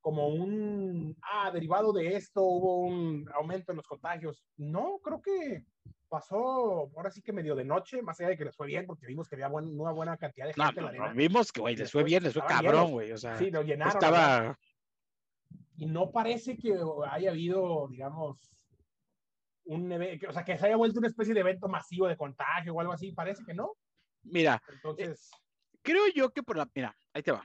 como 0.08 0.28
un, 0.28 1.14
ah, 1.20 1.50
derivado 1.50 1.92
de 1.92 2.16
esto 2.16 2.40
hubo 2.42 2.78
un 2.86 3.28
aumento 3.34 3.72
en 3.72 3.76
los 3.76 3.86
contagios. 3.86 4.42
No, 4.56 4.98
creo 5.02 5.20
que 5.20 5.66
pasó 6.08 6.90
ahora 6.96 7.10
sí 7.10 7.20
que 7.20 7.30
medio 7.30 7.54
de 7.54 7.66
noche, 7.66 8.00
más 8.00 8.18
allá 8.18 8.30
de 8.30 8.38
que 8.38 8.46
les 8.46 8.56
fue 8.56 8.66
bien, 8.68 8.86
porque 8.86 9.06
vimos 9.06 9.28
que 9.28 9.34
había 9.34 9.48
buen- 9.48 9.78
una 9.78 9.92
buena 9.92 10.16
cantidad 10.16 10.46
de 10.46 10.54
No, 10.56 10.64
gente 10.64 10.80
en 10.80 10.86
no, 10.86 10.92
la 10.92 10.96
no, 10.98 11.04
arena. 11.04 11.18
vimos 11.18 11.52
que, 11.52 11.60
güey, 11.60 11.76
les 11.76 11.92
fue 11.92 12.04
bien, 12.04 12.22
les 12.22 12.32
fue 12.32 12.42
cabrón, 12.46 12.92
güey. 12.92 13.12
O 13.12 13.18
sea, 13.18 13.36
Sí, 13.36 13.50
lo 13.50 13.60
llenaron. 13.62 13.92
estaba. 13.92 14.58
y 15.76 15.84
no 15.86 16.10
parece 16.10 16.56
que 16.56 16.74
haya 17.10 17.30
habido, 17.30 17.86
digamos, 17.90 18.38
un 19.66 19.92
evento, 19.92 20.26
o 20.30 20.32
sea, 20.32 20.42
que 20.42 20.56
se 20.56 20.66
haya 20.66 20.76
vuelto 20.76 21.00
una 21.00 21.08
especie 21.08 21.34
de 21.34 21.40
evento 21.40 21.68
masivo 21.68 22.08
de 22.08 22.16
contagio 22.16 22.74
o 22.74 22.80
algo 22.80 22.94
así, 22.94 23.12
parece 23.12 23.44
que 23.44 23.52
no. 23.52 23.72
Mira, 24.22 24.62
Entonces, 24.72 25.30
creo 25.82 26.04
yo 26.14 26.30
que 26.30 26.42
por 26.42 26.56
la. 26.56 26.66
Mira, 26.74 26.96
ahí 27.12 27.22
te 27.22 27.30
va. 27.32 27.44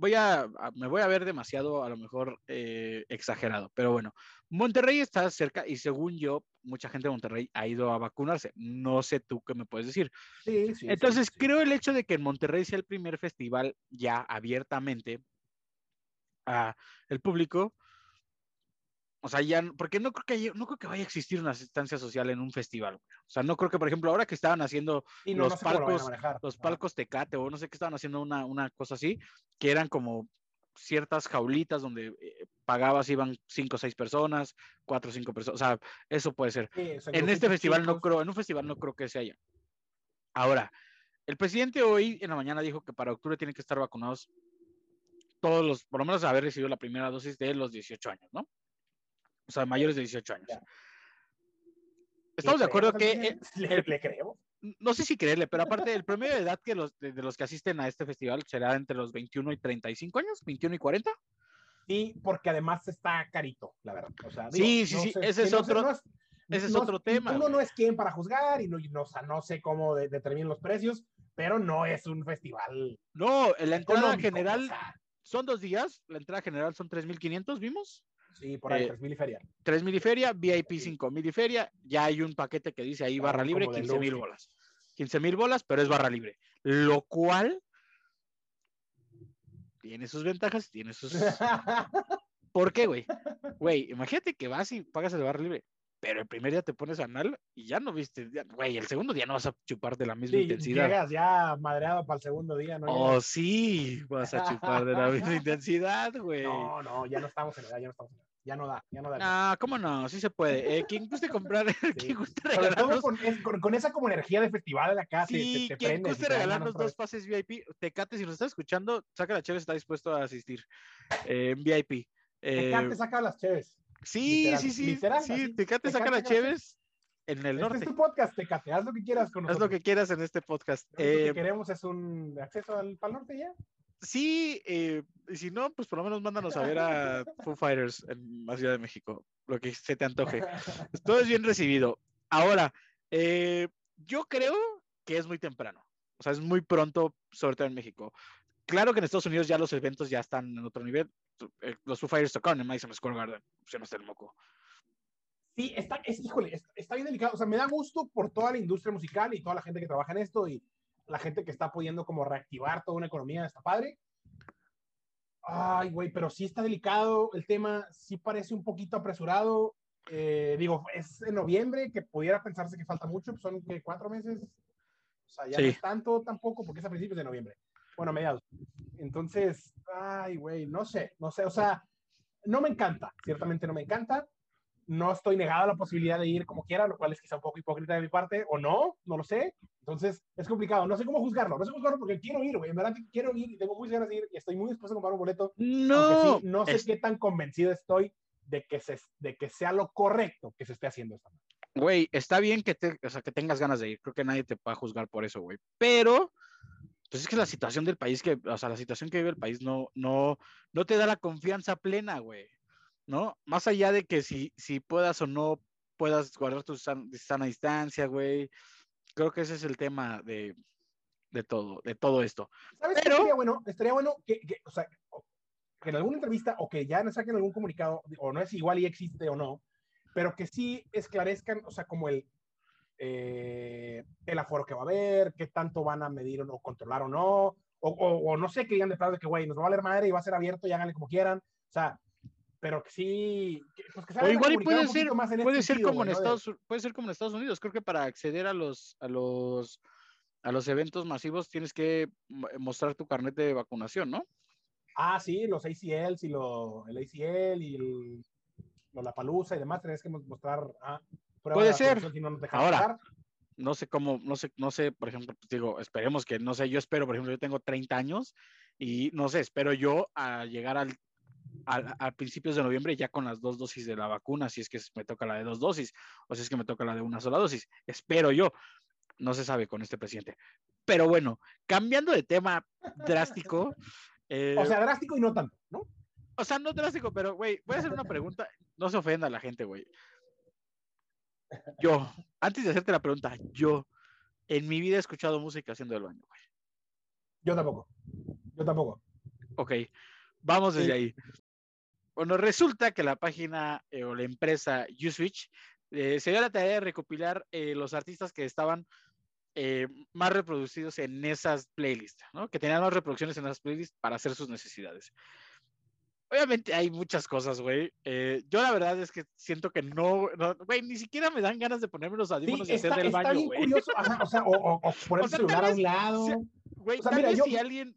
Voy 0.00 0.14
a, 0.14 0.40
a- 0.40 0.70
me 0.76 0.86
voy 0.88 1.02
a 1.02 1.06
ver 1.06 1.26
demasiado, 1.26 1.84
a 1.84 1.90
lo 1.90 1.96
mejor, 1.98 2.40
eh, 2.48 3.04
exagerado, 3.10 3.70
pero 3.74 3.92
bueno, 3.92 4.14
Monterrey 4.48 5.00
está 5.00 5.30
cerca 5.30 5.66
y 5.68 5.76
según 5.76 6.18
yo, 6.18 6.42
mucha 6.62 6.88
gente 6.88 7.08
de 7.08 7.12
Monterrey 7.12 7.50
ha 7.52 7.66
ido 7.66 7.92
a 7.92 7.98
vacunarse. 7.98 8.50
No 8.54 9.02
sé 9.02 9.20
tú 9.20 9.42
qué 9.42 9.54
me 9.54 9.66
puedes 9.66 9.86
decir. 9.88 10.10
sí, 10.42 10.74
sí. 10.74 10.86
Entonces, 10.88 11.26
sí. 11.30 11.38
creo 11.38 11.60
el 11.60 11.70
hecho 11.72 11.92
de 11.92 12.04
que 12.04 12.14
en 12.14 12.22
Monterrey 12.22 12.64
sea 12.64 12.78
el 12.78 12.86
primer 12.86 13.18
festival 13.18 13.76
ya 13.90 14.20
abiertamente 14.22 15.22
a 16.46 16.74
el 17.08 17.20
público, 17.20 17.74
o 19.22 19.28
sea, 19.28 19.40
ya, 19.42 19.62
porque 19.76 20.00
no 20.00 20.12
creo 20.12 20.24
que 20.24 20.34
haya- 20.34 20.52
no 20.54 20.66
creo 20.66 20.78
que 20.78 20.86
vaya 20.86 21.02
a 21.02 21.06
existir 21.06 21.40
una 21.40 21.50
instancia 21.50 21.98
social 21.98 22.30
en 22.30 22.40
un 22.40 22.50
festival. 22.50 22.94
güey. 22.94 23.04
O 23.26 23.30
sea, 23.30 23.42
no 23.42 23.56
creo 23.56 23.70
que, 23.70 23.78
por 23.78 23.88
ejemplo, 23.88 24.10
ahora 24.10 24.24
que 24.26 24.34
estaban 24.34 24.62
haciendo 24.62 25.04
Y 25.24 25.34
no, 25.34 25.44
los 25.44 25.52
no 25.52 25.56
sé 25.58 25.64
lo 25.64 25.70
palcos- 25.86 26.10
los 26.42 26.56
palcos 26.56 26.94
Tecate 26.94 27.36
o 27.36 27.50
no 27.50 27.56
sé 27.58 27.68
qué 27.68 27.76
estaban 27.76 27.94
haciendo 27.94 28.20
una, 28.22 28.44
una 28.46 28.70
cosa 28.70 28.94
así, 28.94 29.18
que 29.58 29.70
eran 29.70 29.88
como 29.88 30.26
ciertas 30.76 31.28
jaulitas 31.28 31.82
donde 31.82 32.06
eh, 32.06 32.46
pagabas, 32.64 33.08
iban 33.10 33.36
cinco 33.46 33.76
o 33.76 33.78
seis 33.78 33.94
personas, 33.94 34.54
cuatro 34.86 35.10
o 35.10 35.12
cinco 35.12 35.34
personas, 35.34 35.60
o 35.60 35.64
sea, 35.64 35.78
eso 36.08 36.32
puede 36.32 36.52
ser. 36.52 36.70
Sí, 36.74 36.92
o 36.92 37.00
sea, 37.00 37.12
En 37.12 37.28
este 37.28 37.48
festival 37.48 37.84
no 37.84 38.00
creo, 38.00 38.22
en 38.22 38.28
un 38.28 38.34
festival 38.34 38.66
no 38.66 38.76
creo 38.76 38.94
que 38.94 39.08
se 39.08 39.18
haya. 39.18 39.34
Ahora, 40.32 40.72
el 41.26 41.36
presidente 41.36 41.82
hoy 41.82 42.18
en 42.22 42.30
la 42.30 42.36
mañana 42.36 42.60
dijo 42.62 42.80
que 42.82 42.92
para 42.92 43.12
octubre 43.12 43.36
tienen 43.36 43.52
que 43.54 43.60
estar 43.60 43.78
vacunados 43.78 44.30
todos 45.40 45.64
los, 45.64 45.84
por 45.84 46.00
lo 46.00 46.04
menos 46.04 46.22
haber 46.24 46.44
recibido 46.44 46.68
la 46.68 46.76
primera 46.76 47.10
dosis 47.10 47.36
de 47.36 47.52
los 47.54 47.70
18 47.72 48.10
años, 48.10 48.28
¿no? 48.32 48.46
O 49.50 49.52
sea, 49.52 49.66
mayores 49.66 49.96
de 49.96 50.02
18 50.02 50.34
años. 50.34 50.46
Ya. 50.48 50.62
Estamos 52.36 52.60
¿Le 52.60 52.64
de 52.66 52.68
acuerdo 52.68 52.92
que, 52.92 53.10
eh? 53.12 53.38
¿Le, 53.56 53.82
le 53.86 54.00
creemos? 54.00 54.38
no 54.78 54.94
sé 54.94 55.04
si 55.04 55.16
creerle, 55.16 55.48
pero 55.48 55.62
aparte 55.64 55.92
el 55.92 56.04
promedio 56.04 56.34
de 56.34 56.42
edad 56.42 56.60
que 56.62 56.74
los, 56.76 56.96
de, 57.00 57.12
de 57.12 57.22
los 57.22 57.36
que 57.36 57.44
asisten 57.44 57.80
a 57.80 57.88
este 57.88 58.04
festival 58.06 58.44
será 58.46 58.74
entre 58.76 58.96
los 58.96 59.10
21 59.10 59.50
y 59.52 59.56
35 59.56 60.18
años, 60.20 60.40
21 60.44 60.74
y 60.76 60.78
40. 60.78 61.10
Sí, 61.88 62.14
porque 62.22 62.50
además 62.50 62.86
está 62.86 63.26
carito, 63.32 63.74
la 63.82 63.94
verdad. 63.94 64.10
O 64.24 64.30
sea, 64.30 64.52
Sí, 64.52 64.86
sí, 64.86 64.96
sí, 64.98 65.12
ese 65.20 65.42
es 65.44 65.50
no 65.52 65.58
otro- 65.60 65.82
no 65.82 65.90
es- 65.90 66.02
ese 66.50 66.66
es 66.66 66.72
no 66.72 66.80
otro 66.82 67.00
tema, 67.00 67.32
Uno 67.32 67.48
no 67.48 67.58
es 67.60 67.72
quien 67.72 67.96
para 67.96 68.12
juzgar 68.12 68.60
y 68.60 68.68
no, 68.68 68.78
no, 68.90 69.02
o 69.02 69.06
sea, 69.06 69.22
no 69.22 69.40
sé 69.42 69.60
cómo 69.60 69.94
de- 69.96 70.08
determinan 70.08 70.48
los 70.48 70.60
precios, 70.60 71.04
pero 71.34 71.58
no 71.58 71.86
es 71.86 72.06
un 72.06 72.24
festival 72.24 72.98
No, 73.14 73.52
la 73.58 73.76
entrada 73.76 74.16
general 74.18 74.70
son 75.22 75.46
dos 75.46 75.60
días, 75.60 76.02
la 76.06 76.18
entrada 76.18 76.42
general 76.42 76.74
son 76.74 76.88
3.500, 76.88 77.58
¿vimos? 77.60 78.04
Sí, 78.32 78.58
por 78.58 78.72
ahí, 78.72 78.84
eh, 78.84 78.92
3.000 78.92 79.12
y 79.12 79.16
feria. 79.16 79.38
3.000 79.64 79.94
y 79.94 80.00
feria, 80.00 80.32
VIP 80.32 80.78
Sí. 80.78 80.96
5.000 80.96 81.26
y 81.26 81.32
feria, 81.32 81.72
ya 81.84 82.04
hay 82.04 82.22
un 82.22 82.34
paquete 82.34 82.72
que 82.72 82.82
dice 82.82 83.04
ahí 83.04 83.18
Claro, 83.18 83.32
barra 83.38 83.44
libre, 83.44 83.64
como 83.66 83.76
de 83.76 83.82
15.000 83.82 84.10
lujo. 84.10 84.20
bolas. 84.20 84.48
15.000 84.96 85.36
bolas, 85.36 85.64
pero 85.64 85.82
es 85.82 85.88
barra 85.88 86.10
libre. 86.10 86.38
Lo 86.62 87.02
cual 87.02 87.62
tiene 89.80 90.06
sus 90.06 90.24
ventajas, 90.24 90.70
tiene 90.70 90.92
sus... 90.92 91.12
¿Por 92.52 92.72
qué, 92.72 92.86
güey? 92.86 93.06
Güey, 93.58 93.90
imagínate 93.90 94.34
que 94.34 94.48
vas 94.48 94.72
y 94.72 94.82
pagas 94.82 95.14
el 95.14 95.22
barra 95.22 95.40
libre, 95.42 95.64
pero 96.00 96.20
el 96.20 96.26
primer 96.26 96.50
día 96.52 96.62
te 96.62 96.72
pones 96.74 96.98
anal 96.98 97.38
y 97.54 97.66
ya 97.66 97.78
no 97.78 97.92
viste, 97.92 98.28
ya- 98.32 98.44
güey, 98.44 98.76
el 98.78 98.86
segundo 98.86 99.12
día 99.12 99.26
no 99.26 99.34
vas 99.34 99.46
a 99.46 99.52
chupar 99.66 99.96
de 99.96 100.06
la 100.06 100.14
misma 100.14 100.38
Sí, 100.38 100.42
intensidad. 100.44 100.84
llegas 100.84 101.10
ya 101.10 101.56
madreado 101.60 102.04
para 102.06 102.16
el 102.16 102.22
segundo 102.22 102.56
día, 102.56 102.78
¿no? 102.78 102.86
Oh, 102.88 103.20
sí, 103.20 104.02
vas 104.08 104.32
a 104.34 104.44
chupar 104.44 104.84
de 104.86 104.92
la 104.94 105.08
misma 105.10 105.36
intensidad, 105.36 106.12
güey. 106.16 106.42
no, 106.42 106.82
no, 106.82 107.06
ya 107.06 107.20
no 107.20 107.26
estamos 107.26 107.56
en 107.58 107.66
edad, 107.66 107.78
ya 107.78 107.84
no 107.86 107.90
estamos 107.90 108.12
en 108.12 108.18
edad. 108.18 108.24
Ya 108.42 108.56
no 108.56 108.66
da, 108.66 108.82
ya 108.90 109.02
no 109.02 109.10
da. 109.10 109.18
No, 109.52 109.58
¿cómo 109.58 109.76
no? 109.76 110.08
Sí 110.08 110.18
se 110.18 110.30
puede. 110.30 110.78
Eh, 110.78 110.84
quien 110.88 111.06
guste 111.06 111.28
comprar, 111.28 111.66
quien 111.94 112.16
guste 112.16 112.40
Sobre 112.54 112.68
todo 112.74 112.88
regalarnos, 112.88 113.00
con, 113.02 113.42
con- 113.42 113.60
con 113.60 113.74
esa 113.74 113.92
como 113.92 114.08
energía 114.08 114.40
de 114.40 114.48
festival 114.48 114.94
de 114.96 115.02
acá, 115.02 115.26
te- 115.26 115.34
sí, 115.34 115.66
te, 115.68 115.76
te, 115.76 115.94
y 115.96 115.98
guste 116.02 116.26
regalarnos 116.26 116.72
dos 116.72 116.94
pases 116.94 117.26
VIP, 117.26 117.64
Tecate, 117.78 118.16
si 118.16 118.24
nos 118.24 118.32
está 118.32 118.46
escuchando, 118.46 119.04
saca 119.12 119.34
la 119.34 119.42
chévere, 119.42 119.60
está 119.60 119.74
dispuesto 119.74 120.16
a 120.16 120.24
asistir 120.24 120.64
eh, 121.26 121.50
en 121.54 121.62
VIP. 121.62 122.08
Eh, 122.40 122.70
Tecate 122.70 122.94
saca 122.96 123.20
las 123.20 123.36
cheves. 123.36 123.76
Sí, 124.02 124.44
literal, 124.44 124.60
sí, 124.60 124.70
sí, 124.70 124.86
literal, 124.86 125.22
sí, 125.22 125.32
así, 125.32 125.54
Tecate 125.54 125.90
saca 125.90 126.10
las 126.10 126.22
cheves 126.24 126.76
en 127.26 127.38
el 127.38 127.46
Este 127.46 127.60
norte. 127.60 127.78
es 127.78 127.84
tu 127.84 127.94
podcast, 127.96 128.34
Tecate, 128.34 128.72
haz 128.72 128.84
lo 128.84 128.92
que 128.92 129.02
quieras 129.02 129.30
con 129.30 129.44
Haz 129.44 129.48
nosotros. 129.50 129.70
lo 129.70 129.70
que 129.76 129.82
quieras 129.82 130.10
en 130.10 130.22
este 130.22 130.42
podcast. 130.42 130.88
Lo 130.98 131.04
único 131.04 131.18
Eh, 131.20 131.24
que 131.28 131.34
queremos 131.34 131.68
es 131.70 131.84
un 131.84 132.36
acceso 132.40 132.76
al 132.76 132.96
Pal 132.96 133.12
Norte 133.12 133.38
ya. 133.38 133.52
Sí, 134.02 134.62
eh, 134.64 135.02
y 135.28 135.36
si 135.36 135.50
no, 135.50 135.70
pues 135.74 135.86
por 135.86 135.98
lo 135.98 136.04
menos 136.04 136.22
mándanos 136.22 136.56
a 136.56 136.62
ver 136.62 136.78
a 136.78 137.24
Foo 137.44 137.54
Fighters 137.54 138.06
en 138.08 138.46
la 138.46 138.56
Ciudad 138.56 138.72
de 138.72 138.78
México, 138.78 139.24
lo 139.46 139.60
que 139.60 139.74
se 139.74 139.94
te 139.94 140.04
antoje. 140.06 140.42
Todo 141.04 141.20
es 141.20 141.28
bien 141.28 141.44
recibido. 141.44 141.98
Ahora, 142.30 142.72
eh, 143.10 143.68
yo 143.98 144.24
creo 144.24 144.54
que 145.04 145.18
es 145.18 145.26
muy 145.26 145.38
temprano, 145.38 145.84
o 146.16 146.22
sea, 146.22 146.32
es 146.32 146.40
muy 146.40 146.62
pronto, 146.62 147.14
sobre 147.30 147.56
todo 147.56 147.66
en 147.66 147.74
México. 147.74 148.12
Claro 148.70 148.92
que 148.92 149.00
en 149.00 149.04
Estados 149.04 149.26
Unidos 149.26 149.48
ya 149.48 149.58
los 149.58 149.72
eventos 149.72 150.08
ya 150.08 150.20
están 150.20 150.46
en 150.56 150.64
otro 150.64 150.84
nivel. 150.84 151.10
Eh, 151.60 151.74
Los 151.84 151.98
Foo 151.98 152.08
Fighters 152.08 152.32
tocaron 152.32 152.60
en 152.60 152.66
Madison 152.68 152.94
Square 152.94 153.16
Garden, 153.16 153.42
se 153.66 153.78
me 153.78 153.84
está 153.84 153.96
el 153.96 154.04
moco. 154.04 154.34
Sí, 155.56 155.74
está, 155.76 155.96
es, 156.04 156.20
híjole, 156.20 156.54
es- 156.54 156.68
está 156.76 156.94
bien 156.94 157.06
delicado. 157.06 157.32
O 157.34 157.36
sea, 157.36 157.46
me 157.46 157.56
da 157.56 157.66
gusto 157.66 158.06
por 158.06 158.30
toda 158.30 158.52
la 158.52 158.58
industria 158.58 158.92
musical 158.92 159.34
y 159.34 159.42
toda 159.42 159.56
la 159.56 159.62
gente 159.62 159.80
que 159.80 159.86
trabaja 159.88 160.12
en 160.12 160.18
esto 160.18 160.46
y 160.46 160.62
la 161.08 161.18
gente 161.18 161.44
que 161.44 161.50
está 161.50 161.72
pudiendo 161.72 162.04
como 162.06 162.24
reactivar 162.24 162.84
toda 162.84 162.96
una 162.96 163.06
economía, 163.06 163.44
está 163.44 163.60
padre. 163.60 163.98
Ay, 165.42 165.90
güey, 165.90 166.12
pero 166.12 166.30
sí 166.30 166.44
está 166.44 166.62
delicado 166.62 167.30
el 167.32 167.46
tema, 167.46 167.88
sí 167.90 168.18
parece 168.18 168.54
un 168.54 168.62
poquito 168.62 168.96
apresurado. 168.96 169.74
Eh, 170.10 170.54
digo, 170.58 170.84
es 170.94 171.20
en 171.22 171.34
noviembre, 171.34 171.90
que 171.90 172.02
pudiera 172.02 172.42
pensarse 172.42 172.76
que 172.76 172.84
falta 172.84 173.06
mucho, 173.06 173.32
pues 173.32 173.42
son 173.42 173.60
¿qué, 173.62 173.82
cuatro 173.82 174.08
meses. 174.08 174.38
O 174.42 175.28
sea, 175.28 175.46
ya 175.46 175.58
no 175.58 175.64
Sí. 175.64 175.70
es 175.70 175.80
tanto 175.80 176.22
tampoco, 176.22 176.64
porque 176.64 176.80
es 176.80 176.86
a 176.86 176.90
principios 176.90 177.16
de 177.16 177.24
noviembre. 177.24 177.56
Bueno, 177.96 178.12
mediados. 178.12 178.42
Entonces, 178.98 179.74
ay, 179.94 180.36
güey, 180.36 180.66
no 180.66 180.84
sé, 180.84 181.12
no 181.18 181.30
sé, 181.30 181.44
o 181.44 181.50
sea, 181.50 181.82
no 182.44 182.60
me 182.60 182.68
encanta, 182.68 183.12
ciertamente 183.24 183.66
no 183.66 183.72
me 183.74 183.82
encanta. 183.82 184.26
No 184.86 185.12
estoy 185.12 185.36
negado 185.36 185.62
a 185.64 185.66
la 185.68 185.76
posibilidad 185.76 186.18
de 186.18 186.26
ir 186.26 186.44
como 186.46 186.64
quiera, 186.64 186.88
lo 186.88 186.96
cual 186.98 187.12
es 187.12 187.20
quizá 187.20 187.36
un 187.36 187.42
poco 187.42 187.60
hipócrita 187.60 187.94
de 187.94 188.00
mi 188.00 188.08
parte, 188.08 188.44
o 188.48 188.58
no, 188.58 188.96
no 189.04 189.16
lo 189.18 189.22
sé. 189.22 189.54
Entonces, 189.80 190.20
es 190.36 190.48
complicado, 190.48 190.84
no 190.84 190.96
sé 190.96 191.04
cómo 191.04 191.20
juzgarlo, 191.20 191.58
no 191.58 191.64
sé 191.64 191.70
cómo 191.70 191.78
juzgarlo 191.80 192.00
porque 192.00 192.18
quiero 192.18 192.42
ir, 192.42 192.58
güey, 192.58 192.70
en 192.70 192.76
verdad 192.76 192.94
que 192.94 193.08
quiero 193.12 193.36
ir 193.36 193.50
y 193.52 193.56
tengo 193.56 193.76
muchas 193.76 193.92
ganas 193.92 194.08
de 194.08 194.16
ir 194.16 194.28
y 194.32 194.36
estoy 194.36 194.56
muy 194.56 194.70
dispuesto 194.70 194.94
a 194.94 194.96
comprar 194.96 195.12
un 195.12 195.20
boleto. 195.20 195.52
No, 195.56 196.20
sí, 196.20 196.40
no 196.42 196.66
sé 196.66 196.72
es- 196.76 196.84
qué 196.84 196.96
tan 196.96 197.18
convencido 197.18 197.70
estoy 197.70 198.12
de 198.46 198.64
que, 198.64 198.80
se, 198.80 198.98
de 199.20 199.36
que 199.36 199.48
sea 199.48 199.70
lo 199.72 199.92
correcto 199.92 200.54
que 200.58 200.64
se 200.66 200.72
esté 200.72 200.88
haciendo 200.88 201.14
esta 201.16 201.30
güey, 201.76 202.08
está 202.10 202.40
bien 202.40 202.62
que, 202.62 202.74
te, 202.74 202.98
o 203.04 203.10
sea, 203.10 203.22
que 203.22 203.30
tengas 203.30 203.60
ganas 203.60 203.78
de 203.78 203.90
ir, 203.90 204.00
creo 204.00 204.12
que 204.12 204.24
nadie 204.24 204.42
te 204.42 204.56
va 204.66 204.72
a 204.72 204.74
juzgar 204.74 205.06
por 205.08 205.24
eso, 205.24 205.40
güey, 205.40 205.56
pero 205.78 206.32
pues 207.10 207.24
es 207.24 207.28
que 207.28 207.36
la 207.36 207.46
situación 207.46 207.84
del 207.84 207.96
país, 207.96 208.22
que, 208.22 208.38
o 208.44 208.56
sea, 208.56 208.68
la 208.68 208.76
situación 208.76 209.10
que 209.10 209.18
vive 209.18 209.30
el 209.30 209.36
país 209.36 209.60
no, 209.60 209.88
no, 209.94 210.38
no 210.72 210.84
te 210.86 210.96
da 210.96 211.06
la 211.06 211.16
confianza 211.16 211.74
plena, 211.74 212.20
güey, 212.20 212.48
¿no? 213.06 213.36
Más 213.44 213.66
allá 213.66 213.90
de 213.90 214.04
que 214.04 214.22
si, 214.22 214.52
si 214.56 214.78
puedas 214.78 215.20
o 215.20 215.26
no 215.26 215.60
puedas 215.96 216.32
guardar 216.32 216.62
tu 216.62 216.76
san- 216.76 217.10
sana 217.12 217.46
distancia, 217.46 218.06
güey, 218.06 218.48
creo 219.14 219.32
que 219.32 219.40
ese 219.40 219.56
es 219.56 219.64
el 219.64 219.76
tema 219.76 220.22
de, 220.22 220.54
de 221.32 221.42
todo, 221.42 221.80
de 221.84 221.96
todo 221.96 222.22
esto. 222.22 222.48
¿Sabes 222.78 223.00
qué 223.02 223.08
estaría 223.08 223.34
bueno? 223.34 223.60
Estaría 223.66 223.92
bueno 223.92 224.16
que, 224.24 224.38
que, 224.40 224.58
o 224.64 224.70
sea, 224.70 224.86
que 225.80 225.90
en 225.90 225.96
alguna 225.96 226.18
entrevista 226.18 226.54
o 226.58 226.68
que 226.68 226.86
ya 226.86 227.02
nos 227.02 227.14
saquen 227.14 227.34
algún 227.34 227.52
comunicado, 227.52 228.02
o 228.18 228.32
no 228.32 228.40
es 228.40 228.52
igual 228.52 228.78
y 228.78 228.86
existe 228.86 229.28
o 229.28 229.34
no, 229.34 229.62
pero 230.14 230.36
que 230.36 230.46
sí 230.46 230.84
esclarezcan, 230.92 231.62
o 231.64 231.70
sea, 231.72 231.84
como 231.86 232.08
el, 232.08 232.24
eh, 233.02 234.04
el 234.26 234.38
aforo 234.38 234.66
que 234.66 234.74
va 234.74 234.80
a 234.80 234.84
haber, 234.84 235.32
qué 235.32 235.46
tanto 235.46 235.82
van 235.82 236.02
a 236.02 236.10
medir 236.10 236.42
o 236.42 236.44
no, 236.44 236.58
controlar 236.58 237.00
o 237.00 237.08
no, 237.08 237.46
o, 237.46 237.56
o, 237.80 238.30
o 238.30 238.36
no 238.36 238.48
sé, 238.50 238.66
que 238.66 238.74
digan 238.74 238.90
de 238.90 238.98
plano 238.98 239.14
de 239.14 239.18
que, 239.18 239.26
güey, 239.26 239.46
nos 239.46 239.56
va 239.56 239.62
a 239.62 239.64
valer 239.64 239.82
madre 239.82 240.06
y 240.06 240.10
va 240.10 240.18
a 240.18 240.22
ser 240.22 240.34
abierto 240.34 240.68
y 240.68 240.72
háganle 240.72 240.92
como 240.92 241.08
quieran. 241.08 241.38
O 241.38 241.72
sea, 241.72 241.98
pero 242.60 242.82
que 242.82 242.90
sí, 242.90 243.62
pues 243.94 244.04
que 244.04 244.18
o 244.18 244.28
igual 244.28 244.58
puede 244.62 244.86
ser, 244.86 245.08
puede 245.42 245.62
ser 245.62 245.80
como 245.80 246.02
en 246.02 246.10
Estados, 246.10 246.50
puede 246.66 246.80
ser 246.82 246.92
como 246.92 247.08
en 247.08 247.12
Estados 247.12 247.32
Unidos. 247.32 247.58
Creo 247.58 247.72
que 247.72 247.80
para 247.80 248.04
acceder 248.04 248.46
a 248.46 248.52
los, 248.52 248.98
a 249.00 249.08
los, 249.08 249.80
a 250.42 250.52
los 250.52 250.68
eventos 250.68 251.06
masivos 251.06 251.48
tienes 251.48 251.72
que 251.72 252.06
mostrar 252.58 252.94
tu 252.94 253.06
carnet 253.06 253.34
de 253.34 253.54
vacunación, 253.54 254.10
¿no? 254.10 254.26
Ah, 254.94 255.18
sí, 255.18 255.46
los 255.46 255.64
ACLs 255.64 256.22
y 256.24 256.28
lo, 256.28 256.86
el 256.86 256.98
ACL 256.98 257.62
y 257.62 257.76
el, 257.76 258.24
la 258.92 259.14
palusa 259.14 259.56
y 259.56 259.58
demás, 259.58 259.80
tenés 259.80 260.02
que 260.02 260.10
mostrar. 260.10 260.60
Ah, 260.82 261.00
puede 261.42 261.72
ser. 261.72 262.00
Ahora, 262.50 262.98
no 263.56 263.74
sé 263.74 263.86
cómo, 263.86 264.18
no 264.22 264.36
sé, 264.36 264.52
no 264.56 264.70
sé, 264.70 264.92
por 264.92 265.08
ejemplo, 265.08 265.34
pues 265.34 265.48
digo, 265.48 265.80
esperemos 265.80 266.24
que, 266.24 266.38
no 266.38 266.54
sé, 266.54 266.68
yo 266.68 266.78
espero, 266.78 267.06
por 267.06 267.14
ejemplo, 267.14 267.32
yo 267.32 267.38
tengo 267.38 267.60
30 267.60 267.96
años 267.96 268.34
y 268.78 269.10
no 269.12 269.28
sé, 269.28 269.40
espero 269.40 269.72
yo 269.72 270.08
a 270.14 270.46
llegar 270.46 270.78
al 270.78 270.96
a, 271.66 272.10
principios 272.12 272.56
de 272.56 272.62
noviembre 272.62 272.96
ya 272.96 273.08
con 273.08 273.24
las 273.24 273.40
dos 273.40 273.58
dosis 273.58 273.86
de 273.86 273.96
la 273.96 274.06
vacuna, 274.06 274.48
si 274.48 274.60
es 274.60 274.68
que 274.68 274.80
me 274.94 275.04
toca 275.04 275.26
la 275.26 275.34
de 275.34 275.44
dos 275.44 275.60
dosis 275.60 275.92
o 276.28 276.34
si 276.34 276.42
es 276.42 276.48
que 276.48 276.56
me 276.56 276.64
toca 276.64 276.84
la 276.84 276.94
de 276.94 277.00
una 277.00 277.20
sola 277.20 277.38
dosis. 277.38 277.68
Espero 277.86 278.32
yo. 278.32 278.52
No 279.18 279.34
se 279.34 279.44
sabe 279.44 279.66
con 279.66 279.82
este 279.82 279.98
presidente. 279.98 280.36
Pero 280.84 281.06
bueno, 281.06 281.38
cambiando 281.66 282.12
de 282.12 282.22
tema 282.22 282.64
drástico. 283.06 283.74
Eh, 284.32 284.54
o 284.56 284.64
sea, 284.64 284.78
drástico 284.78 285.16
y 285.16 285.20
no 285.20 285.34
tanto, 285.34 285.56
¿no? 285.70 285.88
O 286.36 286.44
sea, 286.44 286.60
no 286.60 286.72
drástico, 286.72 287.12
pero, 287.12 287.34
güey, 287.34 287.60
voy 287.66 287.74
a 287.74 287.78
hacer 287.80 287.92
una 287.92 288.04
pregunta. 288.04 288.46
No 288.76 288.88
se 288.88 288.96
ofenda 288.96 289.26
a 289.26 289.30
la 289.30 289.40
gente, 289.40 289.64
güey. 289.64 289.84
Yo, 291.80 292.12
antes 292.40 292.64
de 292.64 292.70
hacerte 292.70 292.92
la 292.92 293.00
pregunta, 293.00 293.36
yo 293.52 293.86
en 294.48 294.68
mi 294.68 294.80
vida 294.80 294.96
he 294.96 295.00
escuchado 295.00 295.40
música 295.40 295.72
haciendo 295.72 295.96
el 295.96 296.02
baño, 296.02 296.22
güey. 296.28 296.40
Yo 297.42 297.54
tampoco. 297.54 297.88
Yo 298.56 298.64
tampoco. 298.64 299.02
Ok, 299.56 299.72
vamos 300.40 300.74
desde 300.74 300.92
ahí. 300.92 301.14
Bueno, 302.14 302.36
resulta 302.36 302.90
que 302.90 303.02
la 303.02 303.16
página 303.16 303.82
eh, 303.90 304.04
o 304.04 304.14
la 304.14 304.24
empresa 304.24 304.86
Uswitch 304.90 305.50
eh, 305.90 306.20
se 306.20 306.30
dio 306.30 306.40
la 306.40 306.50
tarea 306.50 306.74
de 306.74 306.80
recopilar 306.80 307.46
eh, 307.50 307.74
los 307.74 307.94
artistas 307.94 308.32
que 308.32 308.44
estaban 308.44 308.86
más 310.12 310.32
reproducidos 310.32 310.98
en 311.00 311.22
esas 311.24 311.66
playlists, 311.74 312.22
¿no? 312.32 312.48
Que 312.48 312.58
tenían 312.58 312.80
más 312.80 312.94
reproducciones 312.94 313.36
en 313.36 313.44
esas 313.44 313.60
playlists 313.60 313.94
para 314.00 314.16
hacer 314.16 314.34
sus 314.34 314.48
necesidades. 314.48 315.12
Obviamente 316.30 316.72
hay 316.72 316.90
muchas 316.90 317.26
cosas, 317.26 317.60
güey. 317.60 317.92
yo 318.04 318.62
la 318.62 318.70
verdad 318.72 319.00
es 319.00 319.10
que 319.10 319.24
siento 319.36 319.70
que 319.70 319.82
no, 319.82 320.28
güey, 320.64 320.80
ni 320.82 320.96
siquiera 320.96 321.30
me 321.30 321.40
dan 321.40 321.58
ganas 321.58 321.80
de 321.80 321.88
ponerme 321.88 322.16
los 322.16 322.30
audífonos 322.30 322.68
y 322.68 322.74
hacer 322.74 322.94
del 322.94 323.10
baño, 323.10 323.40
güey. 323.40 323.72
o 323.72 324.26
sea, 324.26 324.44
o, 324.44 324.80
poner 325.08 325.24
el 325.24 325.30
celular 325.30 325.64
a 325.64 325.70
un 325.72 325.82
lado. 325.82 326.26
Güey, 326.76 327.00
tal 327.00 327.22
vez 327.22 327.42
si 327.42 327.56
alguien, 327.56 327.96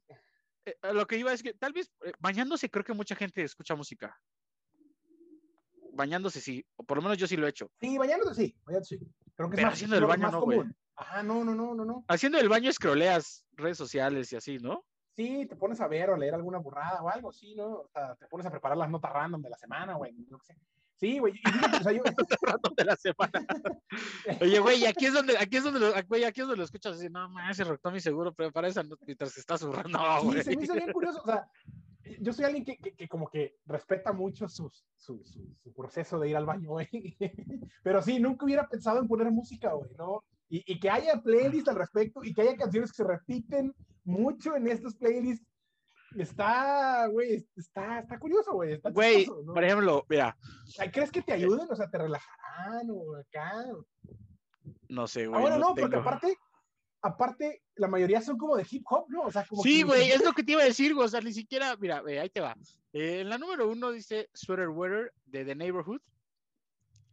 eh, 0.66 0.76
lo 0.94 1.06
que 1.06 1.18
iba 1.18 1.32
es 1.32 1.44
que 1.44 1.54
tal 1.54 1.74
vez 1.74 1.92
eh, 2.06 2.12
bañándose 2.20 2.70
creo 2.70 2.84
que 2.84 2.94
mucha 2.94 3.16
gente 3.16 3.44
escucha 3.44 3.76
música. 3.76 4.20
Bañándose 5.94 6.42
sí, 6.42 6.66
o 6.76 6.84
por 6.84 6.98
lo 6.98 7.04
menos 7.04 7.20
yo 7.20 7.28
sí 7.28 7.38
lo 7.38 7.46
he 7.46 7.52
hecho. 7.52 7.70
Sí, 7.80 7.98
bañándose 7.98 8.34
sí, 8.34 8.56
bañándose 8.66 8.98
sí. 8.98 9.06
Creo 9.36 9.50
que 9.50 9.58
Pero 9.58 9.68
es 9.68 9.74
haciendo 9.76 9.98
el 9.98 10.06
baño 10.06 10.32
no, 10.32 10.42
güey. 10.42 10.62
Ajá, 10.96 11.24
no, 11.24 11.44
no, 11.44 11.54
no, 11.54 11.76
no, 11.76 11.86
no. 11.86 12.06
Haciendo 12.08 12.40
el 12.40 12.50
baño 12.50 12.70
escroleas 12.70 13.46
redes 13.54 13.78
sociales 13.78 14.32
y 14.32 14.36
así, 14.36 14.58
¿no? 14.60 14.86
Sí, 15.16 15.46
te 15.46 15.56
pones 15.56 15.80
a 15.80 15.88
ver 15.88 16.10
o 16.10 16.18
leer 16.18 16.34
alguna 16.34 16.58
burrada 16.58 17.02
o 17.04 17.10
algo, 17.10 17.32
sí, 17.32 17.54
¿no? 17.56 17.68
O 17.68 17.90
sea, 17.90 18.16
te 18.16 18.26
pones 18.26 18.48
a 18.48 18.52
preparar 18.52 18.78
las 18.78 18.90
notas 18.90 19.14
random 19.14 19.42
de 19.42 19.50
la 19.50 19.58
semana, 19.58 19.94
güey, 19.94 20.14
no 20.30 20.40
sé. 20.40 20.56
Sí, 20.96 21.20
güey. 21.20 21.34
o 21.80 21.84
sea, 21.84 21.92
yo... 21.92 22.02
de 22.78 22.86
la 22.86 22.96
semana. 22.96 23.46
Oye, 24.42 24.60
güey, 24.60 24.86
aquí 24.86 25.06
es 25.06 25.14
donde, 25.14 25.38
aquí 25.38 25.58
es 25.58 25.64
donde, 25.64 25.80
lo, 25.80 25.94
güey, 26.08 26.24
aquí 26.24 26.42
es 26.42 26.48
donde 26.48 26.58
lo 26.58 26.64
escuchas 26.64 26.96
así, 26.96 27.10
no, 27.10 27.30
más 27.30 27.58
se 27.58 27.64
rotó 27.64 27.92
mi 27.92 28.00
seguro, 28.00 28.34
pero 28.34 28.52
para 28.52 28.68
esa 28.68 28.84
mientras 29.06 29.34
se 29.34 29.42
está 29.42 29.58
zurrando, 29.58 30.00
güey. 30.24 30.38
Sí, 30.40 30.52
se 30.52 30.56
me 30.56 30.64
hizo 30.64 30.74
bien 30.74 30.92
curioso, 30.92 31.22
o 31.22 31.26
sea, 31.26 31.48
yo 32.20 32.34
soy 32.34 32.46
alguien 32.46 32.66
que, 32.66 32.78
que, 32.78 32.96
que 32.96 33.08
como 33.08 33.30
que 33.30 33.58
respeta 33.66 34.14
mucho 34.14 34.50
su, 34.50 34.72
su, 34.98 35.24
su, 35.26 35.74
proceso 35.74 36.20
de 36.20 36.30
ir 36.30 36.38
al 36.38 36.46
baño, 36.46 36.70
güey. 36.70 37.18
Pero 37.84 38.02
sí, 38.02 38.20
nunca 38.20 38.46
hubiera 38.46 38.68
pensado 38.68 39.00
en 39.00 39.08
poner 39.08 39.30
música, 39.32 39.74
güey, 39.74 39.92
¿no? 39.98 40.24
Y, 40.50 40.64
y 40.72 40.80
que 40.80 40.90
haya 40.90 41.22
playlists 41.22 41.70
al 41.70 41.76
respecto 41.76 42.24
y 42.24 42.34
que 42.34 42.42
haya 42.42 42.56
canciones 42.56 42.92
que 42.92 42.98
se 42.98 43.04
repiten 43.04 43.74
mucho 44.04 44.56
en 44.56 44.68
estos 44.68 44.96
playlists 44.96 45.46
está, 46.22 47.08
güey, 47.08 47.46
está, 47.56 48.00
está 48.00 48.20
curioso, 48.20 48.54
güey. 48.54 48.80
Güey, 48.92 49.26
por 49.26 49.64
ejemplo, 49.64 50.06
mira. 50.10 50.38
¿Crees 50.92 51.12
que 51.12 51.22
te 51.22 51.34
ayuden? 51.34 51.68
O 51.70 51.76
sea, 51.76 51.90
¿te 51.90 51.98
relajarán 51.98 52.90
o 52.90 53.16
acá? 53.16 53.66
No 54.90 55.08
sé, 55.08 55.28
güey. 55.28 55.42
Ahora 55.42 55.58
no, 55.58 55.74
porque 55.74 55.96
aparte, 55.96 56.38
aparte, 57.02 57.64
la 57.76 57.88
mayoría 57.88 58.22
son 58.22 58.38
como 58.38 58.56
de 58.56 58.66
hip 58.70 58.84
hop, 58.90 59.06
¿no? 59.10 59.24
O 59.24 59.32
sea, 59.32 59.46
como 59.46 59.64
sí, 59.64 59.84
güey, 59.84 60.12
es 60.12 60.24
lo 60.24 60.34
que 60.34 60.44
te 60.44 60.54
iba 60.54 60.62
a 60.62 60.66
decir, 60.66 60.94
güey. 60.94 61.06
O 61.06 61.10
sea, 61.10 61.22
ni 61.22 61.34
siquiera, 61.34 61.76
mira, 61.78 62.04
ahí 62.06 62.30
te 62.30 62.42
va. 62.42 62.56
Eh, 62.92 63.22
en 63.22 63.30
la 63.30 63.38
número 63.38 63.70
uno 63.70 63.92
dice 63.92 64.30
Sweater 64.34 64.70
Weather 64.70 65.14
de 65.26 65.46
The 65.46 65.56
Neighborhood. 65.56 66.02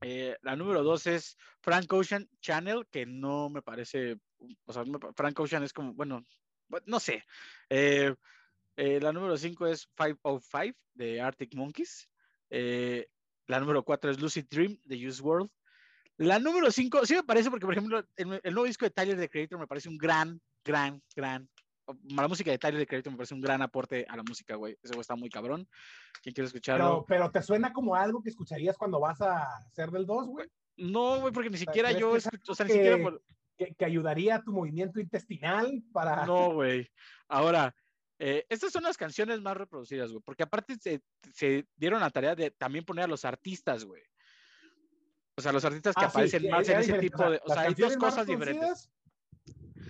Eh, 0.02 0.36
la 0.42 0.56
número 0.56 0.82
dos 0.82 1.06
es 1.06 1.36
Frank 1.60 1.92
Ocean 1.92 2.28
Channel, 2.40 2.86
que 2.90 3.04
no 3.04 3.50
me 3.50 3.60
parece, 3.60 4.16
o 4.64 4.72
sea, 4.72 4.82
Frank 5.14 5.38
Ocean 5.38 5.62
es 5.62 5.74
como, 5.74 5.92
bueno, 5.92 6.24
no 6.86 7.00
sé. 7.00 7.24
Eh, 7.68 8.14
eh, 8.76 9.00
la 9.00 9.12
número 9.12 9.36
5 9.36 9.66
es 9.66 9.88
505 9.96 10.78
de 10.94 11.20
Arctic 11.20 11.54
Monkeys. 11.54 12.08
Eh, 12.50 13.08
la 13.46 13.60
número 13.60 13.82
4 13.82 14.10
es 14.10 14.20
Lucid 14.20 14.46
Dream 14.50 14.78
de 14.84 15.06
Use 15.06 15.22
World. 15.22 15.50
La 16.16 16.38
número 16.38 16.70
5, 16.70 17.06
sí 17.06 17.14
me 17.14 17.22
parece 17.22 17.50
porque, 17.50 17.64
por 17.64 17.74
ejemplo, 17.74 18.04
el, 18.16 18.28
nuevo 18.28 18.64
disco 18.64 18.84
de 18.84 18.90
Tyler, 18.90 19.18
the 19.18 19.28
Creator, 19.28 19.58
me 19.58 19.66
parece 19.66 19.88
un 19.88 19.96
gran, 19.96 20.40
gran, 20.64 21.02
gran. 21.16 21.48
La 22.10 22.28
música 22.28 22.50
de 22.50 22.58
Tyler, 22.58 22.78
the 22.78 22.86
Creator, 22.86 23.12
me 23.12 23.16
parece 23.16 23.34
un 23.34 23.40
gran 23.40 23.62
aporte 23.62 24.06
a 24.08 24.16
la 24.16 24.22
música, 24.22 24.54
güey. 24.54 24.76
Ese 24.82 24.92
güey 24.92 25.00
está 25.00 25.16
muy 25.16 25.30
cabrón. 25.30 25.66
¿Quién 26.22 26.34
quiere 26.34 26.46
escucharlo? 26.46 27.04
Pero, 27.08 27.30
te 27.30 27.42
suena 27.42 27.72
como 27.72 27.94
algo 27.94 28.22
que 28.22 28.28
escucharías 28.28 28.76
cuando 28.76 29.00
vas 29.00 29.20
a 29.22 29.46
hacer 29.66 29.90
del 29.90 30.04
2, 30.06 30.26
güey. 30.28 30.48
No, 30.76 31.20
güey, 31.20 31.32
porque 31.32 31.50
ni 31.50 31.58
siquiera 31.58 31.92
yo 31.92 32.14
escucho, 32.16 32.52
o 32.52 32.54
sea, 32.54 32.66
ni 32.66 32.72
siquiera. 32.72 32.98
Que, 33.60 33.74
que, 33.74 33.84
ayudaría 33.84 34.36
a 34.36 34.42
tu 34.42 34.52
movimiento 34.52 35.00
intestinal 35.00 35.82
para. 35.92 36.24
No, 36.24 36.54
güey. 36.54 36.90
Ahora, 37.28 37.74
eh, 38.22 38.44
estas 38.50 38.70
son 38.70 38.84
las 38.84 38.96
canciones 38.96 39.40
más 39.40 39.56
reproducidas, 39.56 40.10
güey, 40.10 40.22
porque 40.22 40.42
aparte 40.42 40.76
se, 40.78 41.66
dieron 41.76 42.00
la 42.00 42.10
tarea 42.10 42.34
de 42.34 42.50
también 42.50 42.84
poner 42.84 43.04
a 43.04 43.08
los 43.08 43.24
artistas, 43.24 43.84
güey. 43.84 44.02
O 45.36 45.40
sea, 45.40 45.52
los 45.52 45.64
artistas 45.64 45.94
que 45.94 46.04
ah, 46.04 46.08
aparecen 46.08 46.50
más 46.50 46.68
en 46.68 46.80
ese 46.80 46.98
tipo 46.98 47.30
de... 47.30 47.40
O 47.42 47.48
sea, 47.48 47.62
hay 47.62 47.72
dos 47.72 47.96
cosas 47.96 48.26
diferentes. 48.26 48.90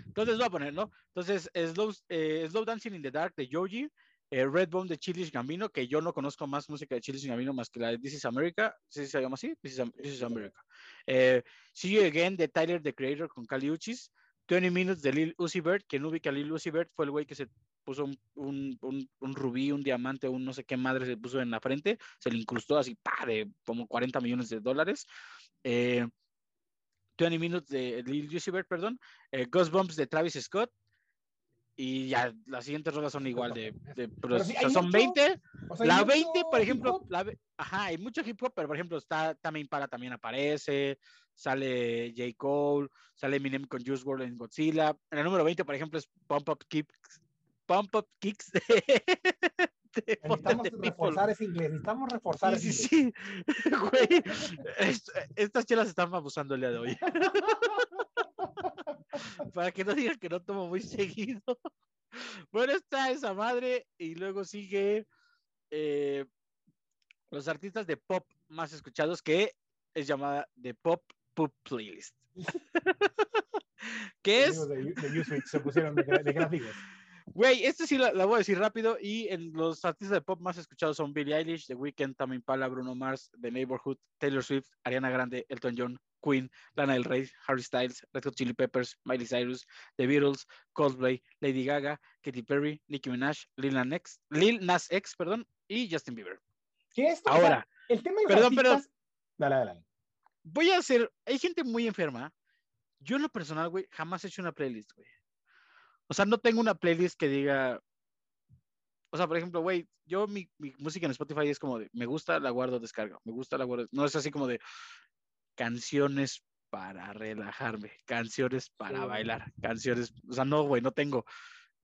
Entonces 0.07 0.37
voy 0.37 0.47
a 0.47 0.51
poner, 0.51 0.73
¿no? 0.73 0.93
Entonces, 1.09 1.51
Slow, 1.53 1.93
eh, 2.09 2.47
Slow 2.49 2.65
Dancing 2.65 2.95
in 2.95 3.03
the 3.03 3.11
Dark 3.11 3.35
de 3.37 3.49
Joji, 3.51 3.91
eh, 4.31 4.47
Redbone 4.47 4.89
de 4.89 4.99
Chili's 4.99 5.31
Gambino, 5.31 5.69
que 5.69 5.87
yo 5.87 6.01
no 6.01 6.13
conozco 6.13 6.47
más 6.47 6.69
música 6.71 6.95
de 6.95 7.01
Chili's 7.01 7.27
Gambino 7.27 7.53
más 7.53 7.69
que 7.69 7.81
la 7.81 7.89
de 7.89 7.99
This 7.99 8.15
is 8.15 8.25
America, 8.25 8.77
¿sí 8.89 9.07
se 9.07 9.21
llama 9.21 9.35
así? 9.35 9.55
This 9.61 9.81
is, 10.03 10.23
America. 10.23 10.63
See 11.73 11.93
You 11.93 12.05
Again 12.05 12.37
de 12.37 12.49
Tyler, 12.49 12.83
the 12.83 12.95
Creator, 12.95 13.29
con 13.29 13.45
Cali 13.45 13.71
Uchis, 13.71 14.13
20 14.51 14.71
Minutes 14.73 15.03
de 15.03 15.13
Lil 15.13 15.35
Uzi 15.39 15.61
Vert, 15.61 15.85
que 15.87 16.01
no 16.01 16.09
ubica 16.09 16.31
a 16.31 16.33
Lil 16.33 16.51
Uzi 16.51 16.71
Vert, 16.71 16.91
fue 16.95 17.05
el 17.05 17.13
güey 17.13 17.25
que 17.25 17.37
se 17.37 17.49
puso 17.85 18.11
un, 18.35 18.79
rubí, 19.21 19.71
un 19.71 19.83
diamante, 19.83 20.29
un 20.29 20.45
no 20.45 20.53
sé 20.53 20.65
qué 20.65 20.77
madre 20.77 21.07
se 21.07 21.17
puso 21.17 21.41
en 21.41 21.51
la 21.51 21.61
frente, 21.61 21.99
se 22.19 22.31
le 22.31 22.39
incrustó 22.39 22.77
así, 22.77 22.97
pa, 22.97 23.25
de 23.27 23.51
como 23.65 23.87
40 23.87 24.21
millones 24.21 24.49
de 24.49 24.61
dólares. 24.61 25.07
Eh, 25.63 26.07
20 27.17 27.39
Minutes 27.39 27.69
de 27.69 28.03
Lil 28.03 28.35
Uzi 28.35 28.51
Vert, 28.51 28.67
perdón. 28.67 28.99
Eh, 29.31 29.47
Ghost 29.47 29.71
Bumps 29.71 29.95
de 29.95 30.07
Travis 30.07 30.35
Scott. 30.41 30.71
Y 31.83 32.09
ya, 32.09 32.31
las 32.45 32.67
siguientes 32.67 32.95
rolas 32.95 33.11
son 33.11 33.27
igual 33.27 33.55
de, 33.55 33.73
pero, 34.21 34.39
son 34.69 34.91
20. 34.91 35.41
la 35.79 36.05
20, 36.05 36.43
por 36.51 36.61
ejemplo, 36.61 37.07
la, 37.09 37.25
ajá, 37.57 37.85
hay 37.85 37.97
mucho 37.97 38.21
hip 38.21 38.43
hop, 38.43 38.53
pero 38.55 38.69
por 38.69 38.77
ejemplo, 38.77 38.99
está 38.99 39.35
también 39.37 39.67
para 39.67 39.89
también 39.89 40.13
aparece, 40.13 40.99
sale 41.33 42.13
J. 42.15 42.35
Cole, 42.37 42.89
sale 43.15 43.39
Eminem 43.39 43.65
con 43.65 43.83
Juice 43.83 44.05
WRLD 44.05 44.25
en 44.25 44.37
Godzilla. 44.37 44.95
En 45.11 45.21
el 45.21 45.25
número 45.25 45.43
20, 45.43 45.65
por 45.65 45.75
ejemplo, 45.75 45.99
es 45.99 46.07
Pump 46.27 46.51
Up 46.51 46.67
Kicks, 46.69 47.23
Pump 47.65 47.95
Up 47.95 48.09
Kicks 48.19 48.53
de, 49.95 50.21
necesitamos 50.23 50.69
reforzar 50.71 51.31
ese 51.31 51.45
inglés, 51.45 51.71
necesitamos 51.71 52.13
reforzar 52.13 52.59
sí, 52.59 52.69
ese 52.69 52.89
sí, 52.89 52.89
Sí, 52.89 53.13
güey, 53.91 54.23
estas 55.35 55.65
chelas 55.65 55.89
están 55.89 56.15
abusando 56.15 56.55
el 56.55 56.61
día 56.61 56.71
de 56.71 56.79
hoy. 56.79 56.99
Para 59.55 59.73
que 59.73 59.85
no 59.85 59.95
digan 59.95 60.19
que 60.19 60.29
no 60.29 60.41
tomo 60.41 60.69
muy 60.69 60.81
seguido. 60.81 61.43
Bueno, 62.51 62.73
está 62.73 63.09
esa 63.13 63.33
madre 63.35 63.87
y 63.97 64.17
luego 64.17 64.45
sigue 64.45 65.07
eh, 65.71 66.25
los 67.31 67.47
artistas 67.47 67.87
de 67.87 67.97
pop 67.97 68.27
más 68.49 68.73
escuchados 68.73 69.23
que 69.23 69.55
es 69.95 70.09
llamada 70.09 70.49
de 70.57 70.75
Pop 70.75 71.05
Pop 71.35 71.55
Playlist. 71.63 72.17
¿Qué 74.23 74.47
es? 74.47 74.61
Se 75.47 75.61
pusieron 75.61 75.95
de, 75.95 76.03
gráficos. 76.03 76.75
Güey, 77.33 77.65
este 77.65 77.87
sí 77.87 77.97
la, 77.97 78.11
voy 78.27 78.37
a 78.37 78.39
decir 78.39 78.59
rápido. 78.59 78.99
Y 79.01 79.29
en 79.29 79.53
los 79.53 79.85
artistas 79.85 80.15
de 80.15 80.21
pop 80.21 80.41
más 80.41 80.59
escuchados 80.59 80.97
son 80.97 81.13
Billie 81.13 81.35
Eilish, 81.37 81.67
The 81.67 81.75
Weeknd, 81.75 82.17
Tammy 82.17 82.41
Pala, 82.41 82.69
Bruno 82.69 82.95
Mars, 82.95 83.31
The 83.41 83.51
Neighborhood, 83.51 83.97
Taylor 84.19 84.43
Swift, 84.43 84.69
Ariana 84.85 85.11
Grande, 85.11 85.47
Elton 85.49 85.75
John, 85.77 85.99
Queen, 86.23 86.51
Lana 86.75 86.95
Del 86.95 87.05
Rey, 87.05 87.31
Harry 87.47 87.63
Styles, 87.63 88.05
Red 88.13 88.25
Hot 88.25 88.35
Chili 88.35 88.53
Peppers, 88.53 88.99
Miley 89.05 89.27
Cyrus, 89.27 89.67
The 89.97 90.07
Beatles, 90.07 90.47
Coldplay, 90.75 91.23
Lady 91.41 91.65
Gaga, 91.65 92.01
Katy 92.23 92.43
Perry, 92.43 92.83
Nicki 92.89 93.11
Minaj, 93.11 93.47
Lil 93.57 93.75
Nas 93.75 93.93
X, 93.93 94.21
Lil 94.31 94.67
Nas 94.67 94.91
X 94.91 95.15
perdón, 95.17 95.47
y 95.69 95.89
Justin 95.91 96.17
Bieber. 96.17 96.41
Ahora, 97.27 97.67
el 97.89 98.03
tema 98.03 98.21
de 98.23 98.27
perdón, 98.27 98.55
pero- 98.57 98.73
artistas- 98.73 98.91
dale, 99.39 99.57
dale. 99.57 99.85
voy 100.43 100.71
a 100.73 100.79
hacer, 100.79 101.11
hay 101.25 101.39
gente 101.39 101.63
muy 101.65 101.87
enferma. 101.87 102.33
Yo 102.99 103.17
en 103.17 103.23
lo 103.23 103.29
personal, 103.31 103.69
güey, 103.71 103.87
jamás 103.93 104.25
he 104.25 104.29
hecho 104.29 104.43
una 104.43 104.53
playlist, 104.53 104.93
güey. 104.95 105.07
O 106.11 106.15
sea, 106.15 106.25
no 106.25 106.39
tengo 106.39 106.61
una 106.61 106.75
playlist 106.75 107.17
que 107.17 107.29
diga, 107.29 107.81
o 109.13 109.17
sea, 109.17 109.29
por 109.29 109.37
ejemplo, 109.37 109.61
güey, 109.61 109.89
yo 110.05 110.27
mi, 110.27 110.51
mi 110.59 110.75
música 110.79 111.07
en 111.07 111.13
Spotify 111.13 111.49
es 111.49 111.61
como 111.61 111.79
de, 111.79 111.89
me 111.93 112.05
gusta, 112.05 112.41
la 112.41 112.51
guardo, 112.51 112.81
descarga, 112.81 113.17
me 113.25 113.33
gusta, 113.33 113.57
la 113.57 113.65
guardo, 113.65 113.87
no 113.93 114.05
es 114.05 114.17
así 114.17 114.33
como 114.33 114.49
de 114.49 114.59
canciones 115.55 116.45
para 116.69 117.13
relajarme, 117.13 117.93
canciones 118.07 118.71
para 118.71 119.03
Sí. 119.03 119.07
bailar, 119.07 119.53
canciones, 119.63 120.13
o 120.29 120.33
sea, 120.33 120.45
no, 120.45 120.65
güey, 120.65 120.83
no 120.83 120.91
tengo. 120.91 121.25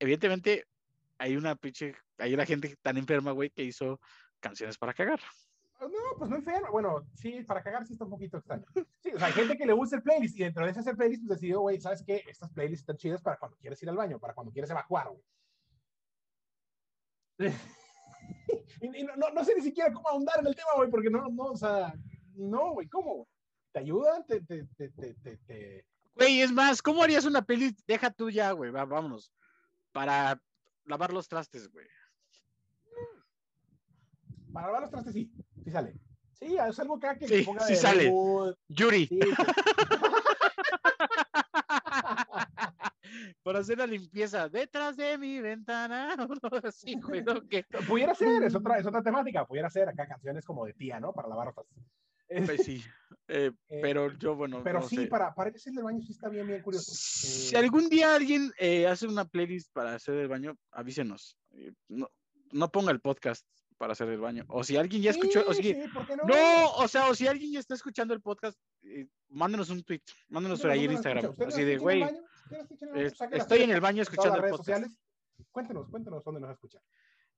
Evidentemente, 0.00 0.66
hay 1.18 1.36
una 1.36 1.54
pinche, 1.54 1.94
hay 2.18 2.34
una 2.34 2.46
gente 2.46 2.76
tan 2.82 2.96
enferma, 2.96 3.30
güey, 3.30 3.50
que 3.50 3.62
hizo 3.62 4.00
canciones 4.40 4.76
para 4.76 4.92
cagar. 4.92 5.20
No, 5.80 6.18
pues 6.18 6.30
no 6.30 6.36
enferma. 6.36 6.70
Bueno, 6.70 7.06
sí, 7.14 7.42
para 7.42 7.62
cagar 7.62 7.86
sí 7.86 7.92
está 7.92 8.04
un 8.04 8.10
poquito 8.10 8.38
extraño. 8.38 8.64
Sí, 9.02 9.10
o 9.14 9.18
sea, 9.18 9.26
hay 9.28 9.32
gente 9.34 9.56
que 9.58 9.66
le 9.66 9.72
gusta 9.72 9.96
el 9.96 10.02
playlist 10.02 10.36
y 10.36 10.44
dentro 10.44 10.64
de 10.64 10.70
ese 10.72 10.94
playlist 10.94 11.22
pues 11.26 11.38
decidió, 11.38 11.60
güey, 11.60 11.80
¿sabes 11.80 12.02
qué? 12.04 12.22
Estas 12.28 12.50
playlists 12.50 12.82
están 12.82 12.96
chidas 12.96 13.20
para 13.22 13.38
cuando 13.38 13.56
quieres 13.58 13.82
ir 13.82 13.88
al 13.90 13.96
baño, 13.96 14.18
para 14.18 14.34
cuando 14.34 14.52
quieres 14.52 14.70
evacuar, 14.70 15.08
güey. 15.08 15.22
y, 18.80 19.00
y 19.00 19.04
no, 19.04 19.16
no, 19.16 19.30
no 19.30 19.44
sé 19.44 19.54
ni 19.54 19.60
siquiera 19.62 19.92
cómo 19.92 20.08
ahondar 20.08 20.40
en 20.40 20.46
el 20.46 20.54
tema, 20.56 20.70
güey, 20.76 20.90
porque 20.90 21.10
no, 21.10 21.28
no, 21.28 21.44
o 21.44 21.56
sea, 21.56 21.94
no, 22.34 22.72
güey, 22.72 22.88
¿cómo? 22.88 23.28
¿Te 23.72 23.80
ayudan? 23.80 24.24
¿Te, 24.26 24.40
te, 24.40 24.64
te, 24.76 24.88
te, 24.90 25.36
te, 25.36 25.86
Güey, 26.14 26.40
es 26.40 26.50
más, 26.50 26.80
¿cómo 26.80 27.02
harías 27.02 27.26
una 27.26 27.42
playlist? 27.42 27.80
Deja 27.86 28.10
tú 28.10 28.30
ya, 28.30 28.52
güey, 28.52 28.70
va- 28.70 28.86
vámonos. 28.86 29.30
Para 29.92 30.40
lavar 30.84 31.12
los 31.12 31.28
trastes, 31.28 31.70
güey. 31.70 31.86
Para 34.52 34.68
lavar 34.68 34.80
los 34.82 34.90
trastes, 34.90 35.12
sí, 35.12 35.30
sí 35.66 35.70
sale. 35.72 35.94
Sí, 36.32 36.56
es 36.56 36.78
algo 36.78 37.00
que, 37.00 37.08
que 37.18 37.26
Sí, 37.28 37.42
ponga 37.42 37.64
sí 37.66 37.72
de 37.72 37.78
sale. 37.78 38.10
mood, 38.10 38.54
Yuri, 38.68 39.06
sí, 39.06 39.18
para 43.42 43.60
hacer 43.60 43.78
la 43.78 43.86
limpieza 43.86 44.48
detrás 44.48 44.96
de 44.96 45.16
mi 45.18 45.40
ventana. 45.40 46.16
Pudiera 47.88 48.14
ser, 48.14 48.42
es 48.44 48.54
otra, 48.54 48.78
es 48.78 48.86
otra 48.86 49.02
temática, 49.02 49.44
pudiera 49.46 49.70
ser 49.70 49.88
acá 49.88 50.06
canciones 50.06 50.44
como 50.44 50.64
de 50.66 50.74
tía, 50.74 51.00
¿no? 51.00 51.12
Para 51.12 51.28
lavar 51.28 51.52
trastes. 51.54 51.78
pues 52.46 52.58
sí. 52.64 52.82
Eh, 53.28 53.50
Eh, 53.68 53.80
pero 53.82 54.12
yo, 54.12 54.36
bueno. 54.36 54.62
Pero 54.62 54.80
no 54.80 54.88
sí, 54.88 54.96
sé. 54.96 55.06
para, 55.06 55.34
para 55.34 55.50
hacer 55.50 55.72
el 55.76 55.82
baño 55.82 56.00
sí 56.02 56.12
está 56.12 56.28
bien, 56.28 56.46
bien 56.46 56.62
curioso. 56.62 56.92
Si 56.94 57.54
Eh, 57.54 57.58
algún 57.58 57.88
día 57.88 58.14
alguien 58.14 58.52
hace 58.88 59.06
una 59.08 59.24
playlist 59.24 59.72
para 59.72 59.94
hacer 59.94 60.14
el 60.14 60.28
baño, 60.28 60.56
avísenos. 60.70 61.36
No, 61.88 62.08
no 62.52 62.70
ponga 62.70 62.92
el 62.92 63.00
podcast 63.00 63.44
para 63.76 63.92
hacer 63.92 64.08
el 64.08 64.20
baño. 64.20 64.44
O 64.48 64.64
si 64.64 64.76
alguien 64.76 65.02
ya 65.02 65.10
escuchó, 65.10 65.44
o 65.46 65.52
sí, 65.52 65.62
si, 65.62 65.74
sí, 65.74 65.88
¿por 65.88 66.06
qué 66.06 66.16
no? 66.16 66.24
no, 66.24 66.72
o 66.72 66.88
sea, 66.88 67.08
o 67.08 67.14
si 67.14 67.26
alguien 67.26 67.52
ya 67.52 67.60
está 67.60 67.74
escuchando 67.74 68.14
el 68.14 68.20
podcast, 68.20 68.58
eh, 68.82 69.06
mándenos 69.28 69.70
un 69.70 69.82
tweet, 69.82 70.02
mándenos 70.28 70.60
por 70.60 70.70
ahí 70.70 70.84
en 70.84 70.92
Instagram. 70.92 71.34
Así 71.46 71.64
de, 71.64 71.78
güey, 71.78 72.04
estoy 73.32 73.62
en 73.62 73.70
el 73.70 73.80
baño 73.80 74.02
escuchando 74.02 74.44
el 74.44 74.50
podcast. 74.50 74.86
Cuéntenos, 75.50 75.88
cuéntenos 75.90 76.24
dónde 76.24 76.40
nos 76.40 76.50
escuchan. 76.50 76.82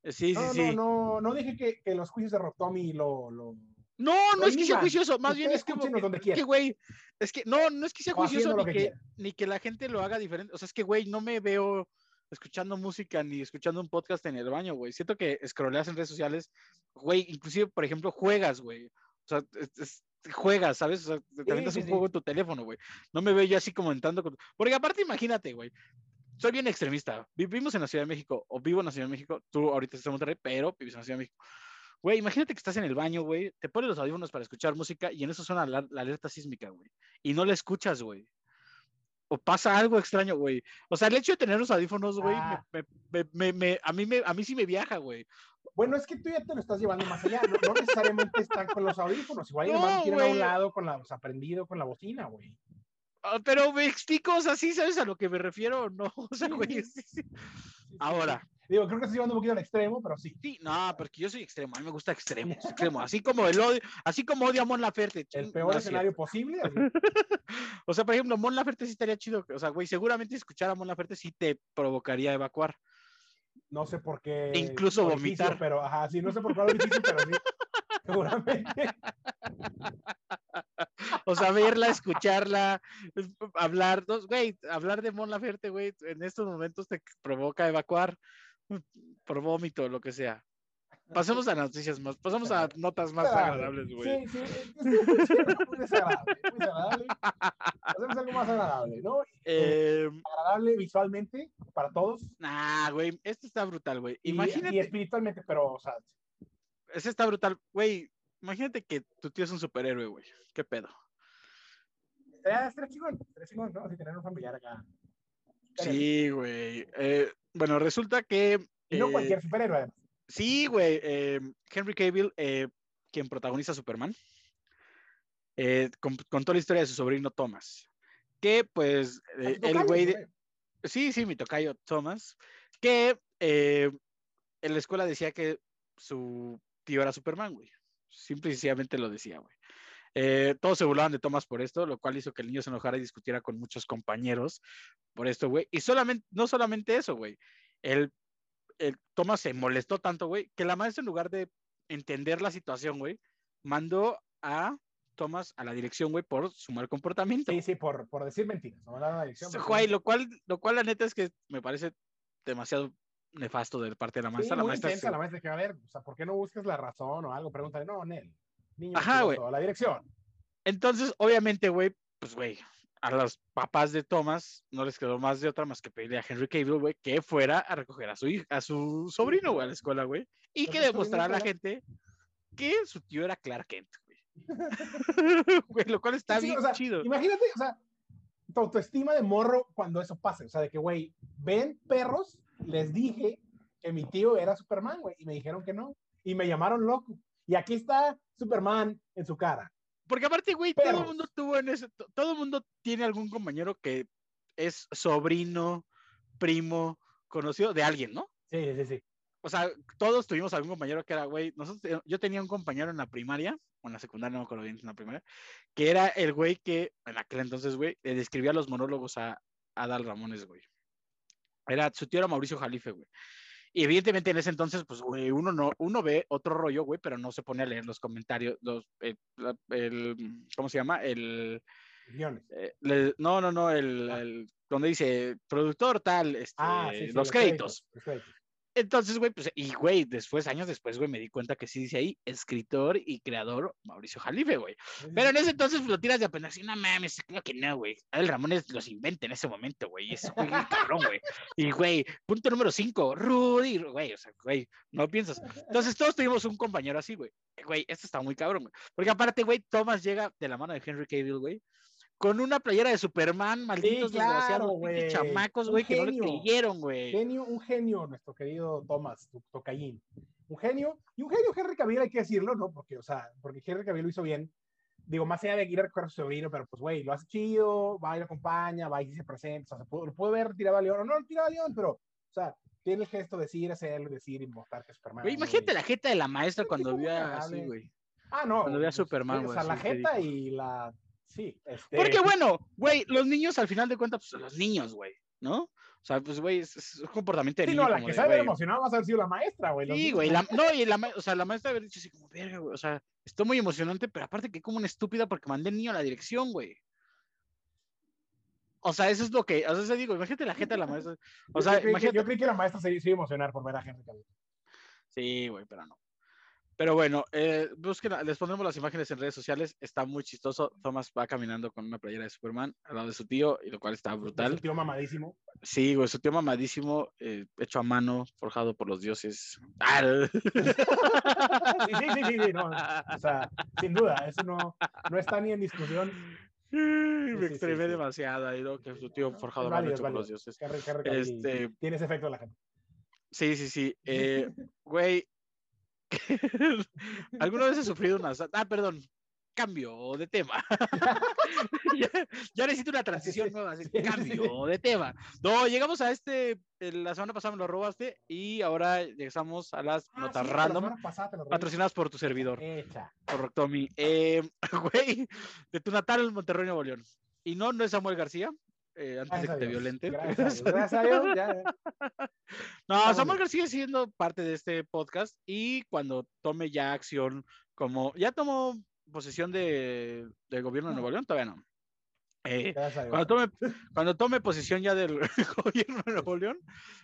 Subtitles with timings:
[0.03, 0.61] Eh, Sí, sí, No, sí.
[0.61, 3.57] no, no, no dije que, que los juicios de Rob Tommy lo, lo...
[3.99, 6.47] No, no es que sea juicioso, más bien es que, es que, quieran.
[6.47, 6.77] güey,
[7.19, 9.59] es que no, no es que sea O juicioso ni que que, ni que la
[9.59, 10.55] gente lo haga diferente.
[10.55, 11.89] O sea, es que, güey, no me veo
[12.31, 14.93] escuchando música ni escuchando un podcast en el baño, güey.
[14.93, 16.51] Siento que scrolleas en redes sociales,
[16.95, 18.87] güey, inclusive, por ejemplo, juegas, güey.
[18.87, 18.91] O
[19.27, 21.05] sea, es- es- juegas, ¿sabes?
[21.05, 21.91] O sea, te Sí, avientas sí, un sí.
[21.91, 22.77] juego en tu teléfono, güey.
[23.13, 24.37] No me veo yo así comentando con...
[24.57, 25.71] Porque aparte, imagínate, güey.
[26.37, 27.27] Soy bien extremista.
[27.35, 29.43] Vivimos en la Ciudad de México, o vivo en la Ciudad de México.
[29.51, 31.37] Tú ahorita estás en Monterrey, pero vives en la Ciudad de México.
[32.03, 35.11] Güey, imagínate que estás en el baño, güey, te pones los audífonos para escuchar música
[35.13, 36.89] y en eso suena la, la alerta sísmica, güey.
[37.23, 38.29] Y no la escuchas, güey.
[39.29, 40.63] O pasa algo extraño, güey.
[40.89, 42.65] O sea, el hecho de tener los audífonos, güey, Ah.
[42.73, 45.27] me, me- me- me- a, mí me, a mí sí me viaja, güey.
[45.75, 47.41] Bueno, es que tú ya te lo estás llevando más allá.
[47.49, 49.51] No, no necesariamente están con los audífonos.
[49.51, 52.25] Igual No, nomás tienen a un lado con la, o sea, prendido con la bocina,
[52.27, 52.53] güey.
[53.23, 56.13] Ah, Pero me explico, o sea, ¿sí sabes a lo que me refiero o no?
[56.31, 57.03] O sea, güey, sí.
[57.03, 57.23] sí,
[57.99, 58.47] Ahora.
[58.69, 60.37] Digo, creo que estás llevando un poquito al extremo, pero sí.
[60.43, 63.59] sí, no, porque yo soy extremo, a mí me gusta extremo, extremo, así como el
[63.59, 65.27] odio, así como odio a Mon Laferte.
[65.33, 66.61] El peor no es escenario posible.
[67.87, 69.47] O sea, por ejemplo, Mon Laferte sí estaría chido.
[69.55, 72.77] O sea, güey, seguramente escuchar a Mon Laferte sí te provocaría evacuar.
[73.71, 74.53] No sé por qué.
[74.53, 75.59] E incluso vomitar.
[75.59, 77.33] Pero, ajá, sí, no sé por cuál orificio, pero sí.
[78.05, 78.71] Seguramente.
[81.25, 83.08] O sea, verla, escucharla, es-
[83.59, 88.17] hablar, no, güey, hablar de Mon Laferte, güey, en estos momentos te provoca evacuar
[89.25, 90.45] por vómito, lo que sea.
[91.15, 94.27] Pasemos a noticias más, pasamos a notas más agradables, güey.
[94.29, 94.39] Sí, sí,
[94.79, 96.37] es muy desagradable.
[96.51, 97.07] Muy desagradable.
[97.81, 99.23] Hacemos algo más agradable, ¿no?
[99.47, 102.21] Eh, Agradable visualmente para todos.
[102.39, 104.19] nah, güey, esto está brutal, güey.
[104.23, 105.95] y- Imagínate, Y espiritualmente, pero, o sea,
[106.93, 108.11] ese está brutal, güey.
[108.43, 110.25] Imagínate que tu tío es un superhéroe, güey.
[110.53, 110.89] ¿Qué pedo?
[112.39, 113.85] Estaría estaría chingón, estaría chingón, ¿no?
[113.85, 114.85] Así tener un familiar acá.
[115.77, 116.89] Sí, güey.
[116.97, 118.59] Eh, bueno, resulta que.
[118.91, 119.95] Y no eh, cualquier superhéroe, además.
[120.27, 121.01] Sí, güey.
[121.03, 121.41] eh,
[121.73, 122.33] Henry Cavill,
[123.13, 124.15] quien protagoniza Superman,
[126.01, 127.89] con- contó la historia de su sobrino Thomas.
[128.41, 130.07] Que, pues, Así el güey.
[130.07, 130.29] de-.
[130.85, 132.37] Sí, sí, mi tocayo Thomas.
[132.81, 135.59] Que en la escuela decía que
[135.97, 137.71] su tío era Superman, güey.
[138.11, 139.55] Simple y sencillamente lo decía, güey.
[140.21, 142.71] Eh, todos se burlaban de Thomas por esto, lo cual hizo que el niño se
[142.71, 144.61] enojara y discutiera con muchos compañeros
[145.15, 145.69] por esto, güey.
[145.71, 147.39] Y solamente, no solamente eso, güey.
[147.83, 148.13] El,
[148.79, 151.49] el Thomas se molestó tanto, güey, que la maestra en lugar de
[151.89, 153.21] entender la situación, güey,
[153.63, 154.77] mandó a
[155.15, 157.53] Thomas a la dirección, güey, por su mal comportamiento.
[157.53, 158.81] Sí, sí, por, por decir mentiras.
[158.87, 159.53] No la dirección.
[159.53, 161.93] Sí, porque- Güey, lo cual, lo cual la neta es que me parece
[162.45, 162.93] demasiado
[163.35, 164.57] nefasto de parte de la Sí, maestra.
[164.57, 166.67] la muy maestra se- la maestra que, a ver, o sea, ¿por qué no buscas
[166.67, 167.53] la razón o algo?
[167.53, 168.35] Pregúntale, no, Nel.
[168.79, 169.39] Niño Ajá, güey.
[169.39, 170.03] a la dirección.
[170.65, 172.59] Entonces, obviamente, güey, pues, güey,
[173.01, 176.25] a los papás de Thomas no les quedó más de otra más que pedirle a
[176.29, 179.67] Henry Cavill, güey, que fuera a recoger a su hij- a su sobrino, güey, a
[179.69, 181.83] la escuela, güey, y que demostrara a la gente
[182.57, 184.19] que su tío era Clark Kent, güey.
[185.69, 187.05] Güey, lo cual está Sí, bien o sea, chido.
[187.05, 187.77] Imagínate, o sea,
[188.55, 190.45] tu autoestima de morro cuando eso pase.
[190.45, 193.39] O sea, de que, güey, ven perros, les dije
[193.83, 195.97] que mi tío era Superman, güey, y me dijeron que no.
[196.25, 197.19] Y me llamaron loco.
[197.47, 199.71] Y aquí está Superman en su cara.
[200.07, 203.29] Porque aparte, güey, todo el mundo tuvo en ese, to- todo el mundo tiene algún
[203.29, 204.07] compañero que
[204.57, 205.85] es sobrino,
[206.39, 208.31] primo, conocido de alguien, ¿no?
[208.51, 209.03] Sí, sí, sí.
[209.41, 212.91] O sea, todos tuvimos algún compañero que era, güey, nosotros, te- yo tenía un compañero
[212.91, 215.23] en la primaria, o en la secundaria, no me acuerdo bien, en la primaria,
[215.75, 219.39] que era el güey que, en aquel entonces, güey, le describía los monólogos a, a
[219.75, 220.63] Adal Ramones, güey.
[221.69, 223.07] Era, su tío era Mauricio Jalife, güey.
[223.73, 227.19] Y evidentemente en ese entonces, pues, güey, uno, no, uno ve otro rollo, güey, pero
[227.19, 230.17] no se pone a leer los comentarios, los, el, la- el-
[230.57, 231.03] ¿cómo se llama?
[231.05, 231.63] El,
[232.51, 234.21] eh, le- no, no, no, el, Ah.
[234.21, 237.85] el- donde dice productor tal, este, Ah, sí, sí, los créditos.
[237.93, 238.35] los créditos.
[238.79, 241.99] Entonces, güey, pues, y güey, después, años después, güey, me di cuenta que sí dice
[241.99, 244.77] ahí, escritor y creador Mauricio Jalife, güey.
[245.15, 247.77] Pero en ese entonces pues, lo tiras de apenas, y no mames, claro que no,
[247.77, 247.97] güey.
[248.13, 250.13] El Ramones los inventa en ese momento, güey.
[250.13, 251.21] Es güey, cabrón, güey.
[251.57, 255.41] Y, güey, punto número 5, Rudy, güey, o sea, güey, no piensas.
[255.67, 257.31] Entonces, todos tuvimos un compañero así, güey.
[257.65, 258.73] Güey, esto está muy cabrón, güey.
[258.95, 261.61] Porque aparte, güey, Thomas llega de la mano de Henry Cavill, güey.
[262.19, 265.09] Con una playera de Superman, malditos claro, desgraciados, güey.
[265.09, 267.13] chamacos, güey, que no le creyeron, güey.
[267.13, 270.03] Genio, un genio, nuestro querido Thomas, tu tocallín.
[270.49, 272.73] Un genio, y un genio Henry Cavill, hay que decirlo, ¿no?
[272.73, 274.51] Porque, o sea, porque Henry Cavill lo hizo bien.
[275.07, 277.27] Digo, más allá de ir a recoger a su sobrino, pero pues, güey, lo hace
[277.27, 280.55] chido, va y lo acompaña, va y se presenta, o sea, se lo pudo ver
[280.55, 283.43] tirado a León, o no tirado a León, pero, o sea, tiene el gesto de
[283.45, 285.23] decir, hacerlo, decir y mostrar que Superman.
[285.23, 285.75] Güey, imagínate güey.
[285.77, 287.91] la jeta de la maestra Sí, cuando vio así, güey.
[288.31, 288.63] Ah, no.
[288.63, 290.95] cuando ve a pues, Superman, sí, O güey, sea, la sí, jeta y la.
[291.29, 291.97] Sí, este.
[291.97, 295.65] Porque bueno, güey, los niños al final de cuentas, pues los niños, güey, ¿no?
[295.65, 297.83] O sea, pues, güey, es, es un comportamiento de Sí, niño.
[297.83, 299.91] no, la que de, se ha emocionado va a haber sido la maestra, güey.
[299.91, 300.35] Sí, güey, no.
[300.35, 302.79] la, no, y la, o sea, la maestra haber dicho así como, verga, güey, o
[302.79, 305.95] sea, estoy muy emocionante, pero aparte que como una estúpida porque mandé el niño a
[305.95, 306.75] la dirección, güey.
[308.81, 310.87] O sea, eso es lo que, o sea, eso digo, imagínate la jeta de la
[310.87, 311.13] maestra.
[311.53, 312.17] O Yo sea, que- imagínate.
[312.17, 314.25] yo creí que la maestra se, se iba a emocionar por ver a Henry Cavill.
[315.11, 315.99] Sí, güey, pero no.
[316.79, 319.77] Pero bueno, eh, busquen, les pondremos las imágenes en redes sociales.
[319.81, 320.71] Está muy chistoso.
[320.81, 323.81] Thomas va caminando con una playera de Superman al lado de su tío, y lo
[323.81, 324.53] cual está Es brutal.
[324.53, 325.37] un tío mamadísimo.
[325.61, 329.59] Sí, güey, su tío mamadísimo, eh, hecho a mano, forjado por los dioses.
[331.89, 334.77] Sí, sí, sí, sí, sí, no, o sea, sin duda, eso no,
[335.11, 336.13] no está ni en discusión.
[336.71, 337.91] me sí, sí, extremé sí.
[337.91, 338.79] demasiado ahí, ¿no?
[338.81, 340.57] Que su tío forjado a mano, hecho por los dioses.
[340.61, 342.57] Henry, Henry Cavill Este, tiene ese efecto en la gente.
[343.31, 343.97] sí, sí, sí.
[344.05, 344.49] eh,
[344.85, 345.27] güey,
[347.41, 348.33] ¿alguna vez has sufrido una...
[348.53, 349.01] Ah, perdón,
[349.59, 350.65] cambio de tema.
[351.99, 352.09] ya,
[352.55, 355.13] ya necesito una transición nueva, así, sí, sí, cambio de tema.
[355.43, 359.83] No, llegamos a este, eh, la semana pasada me lo robaste y ahora llegamos a
[359.83, 360.95] las Ah, notas sí, random
[361.51, 362.63] patrocinadas por tu servidor.
[362.63, 363.13] Hecha.
[363.25, 363.89] Por Tommy.
[363.97, 364.49] Eh,
[364.93, 365.27] güey,
[365.73, 367.05] de tu natal Monterrey, Nuevo León.
[367.43, 368.51] Y no, no es Samuel García,
[368.99, 370.11] eh, antes de que te violente.
[370.11, 370.63] Gracias.
[370.65, 371.75] Gracias a Dios, ya, ya.
[372.89, 373.15] No.
[373.15, 378.77] García sigue siendo parte de este podcast y cuando tome ya acción como, ya tomó
[379.13, 380.95] posesión de, del gobierno de.
[380.95, 381.65] Nuevo León, todavía no.
[382.45, 382.73] Eh,
[383.11, 383.51] cuando tome,
[383.93, 385.19] cuando tome posesión ya del
[385.65, 386.59] gobierno de Nuevo León,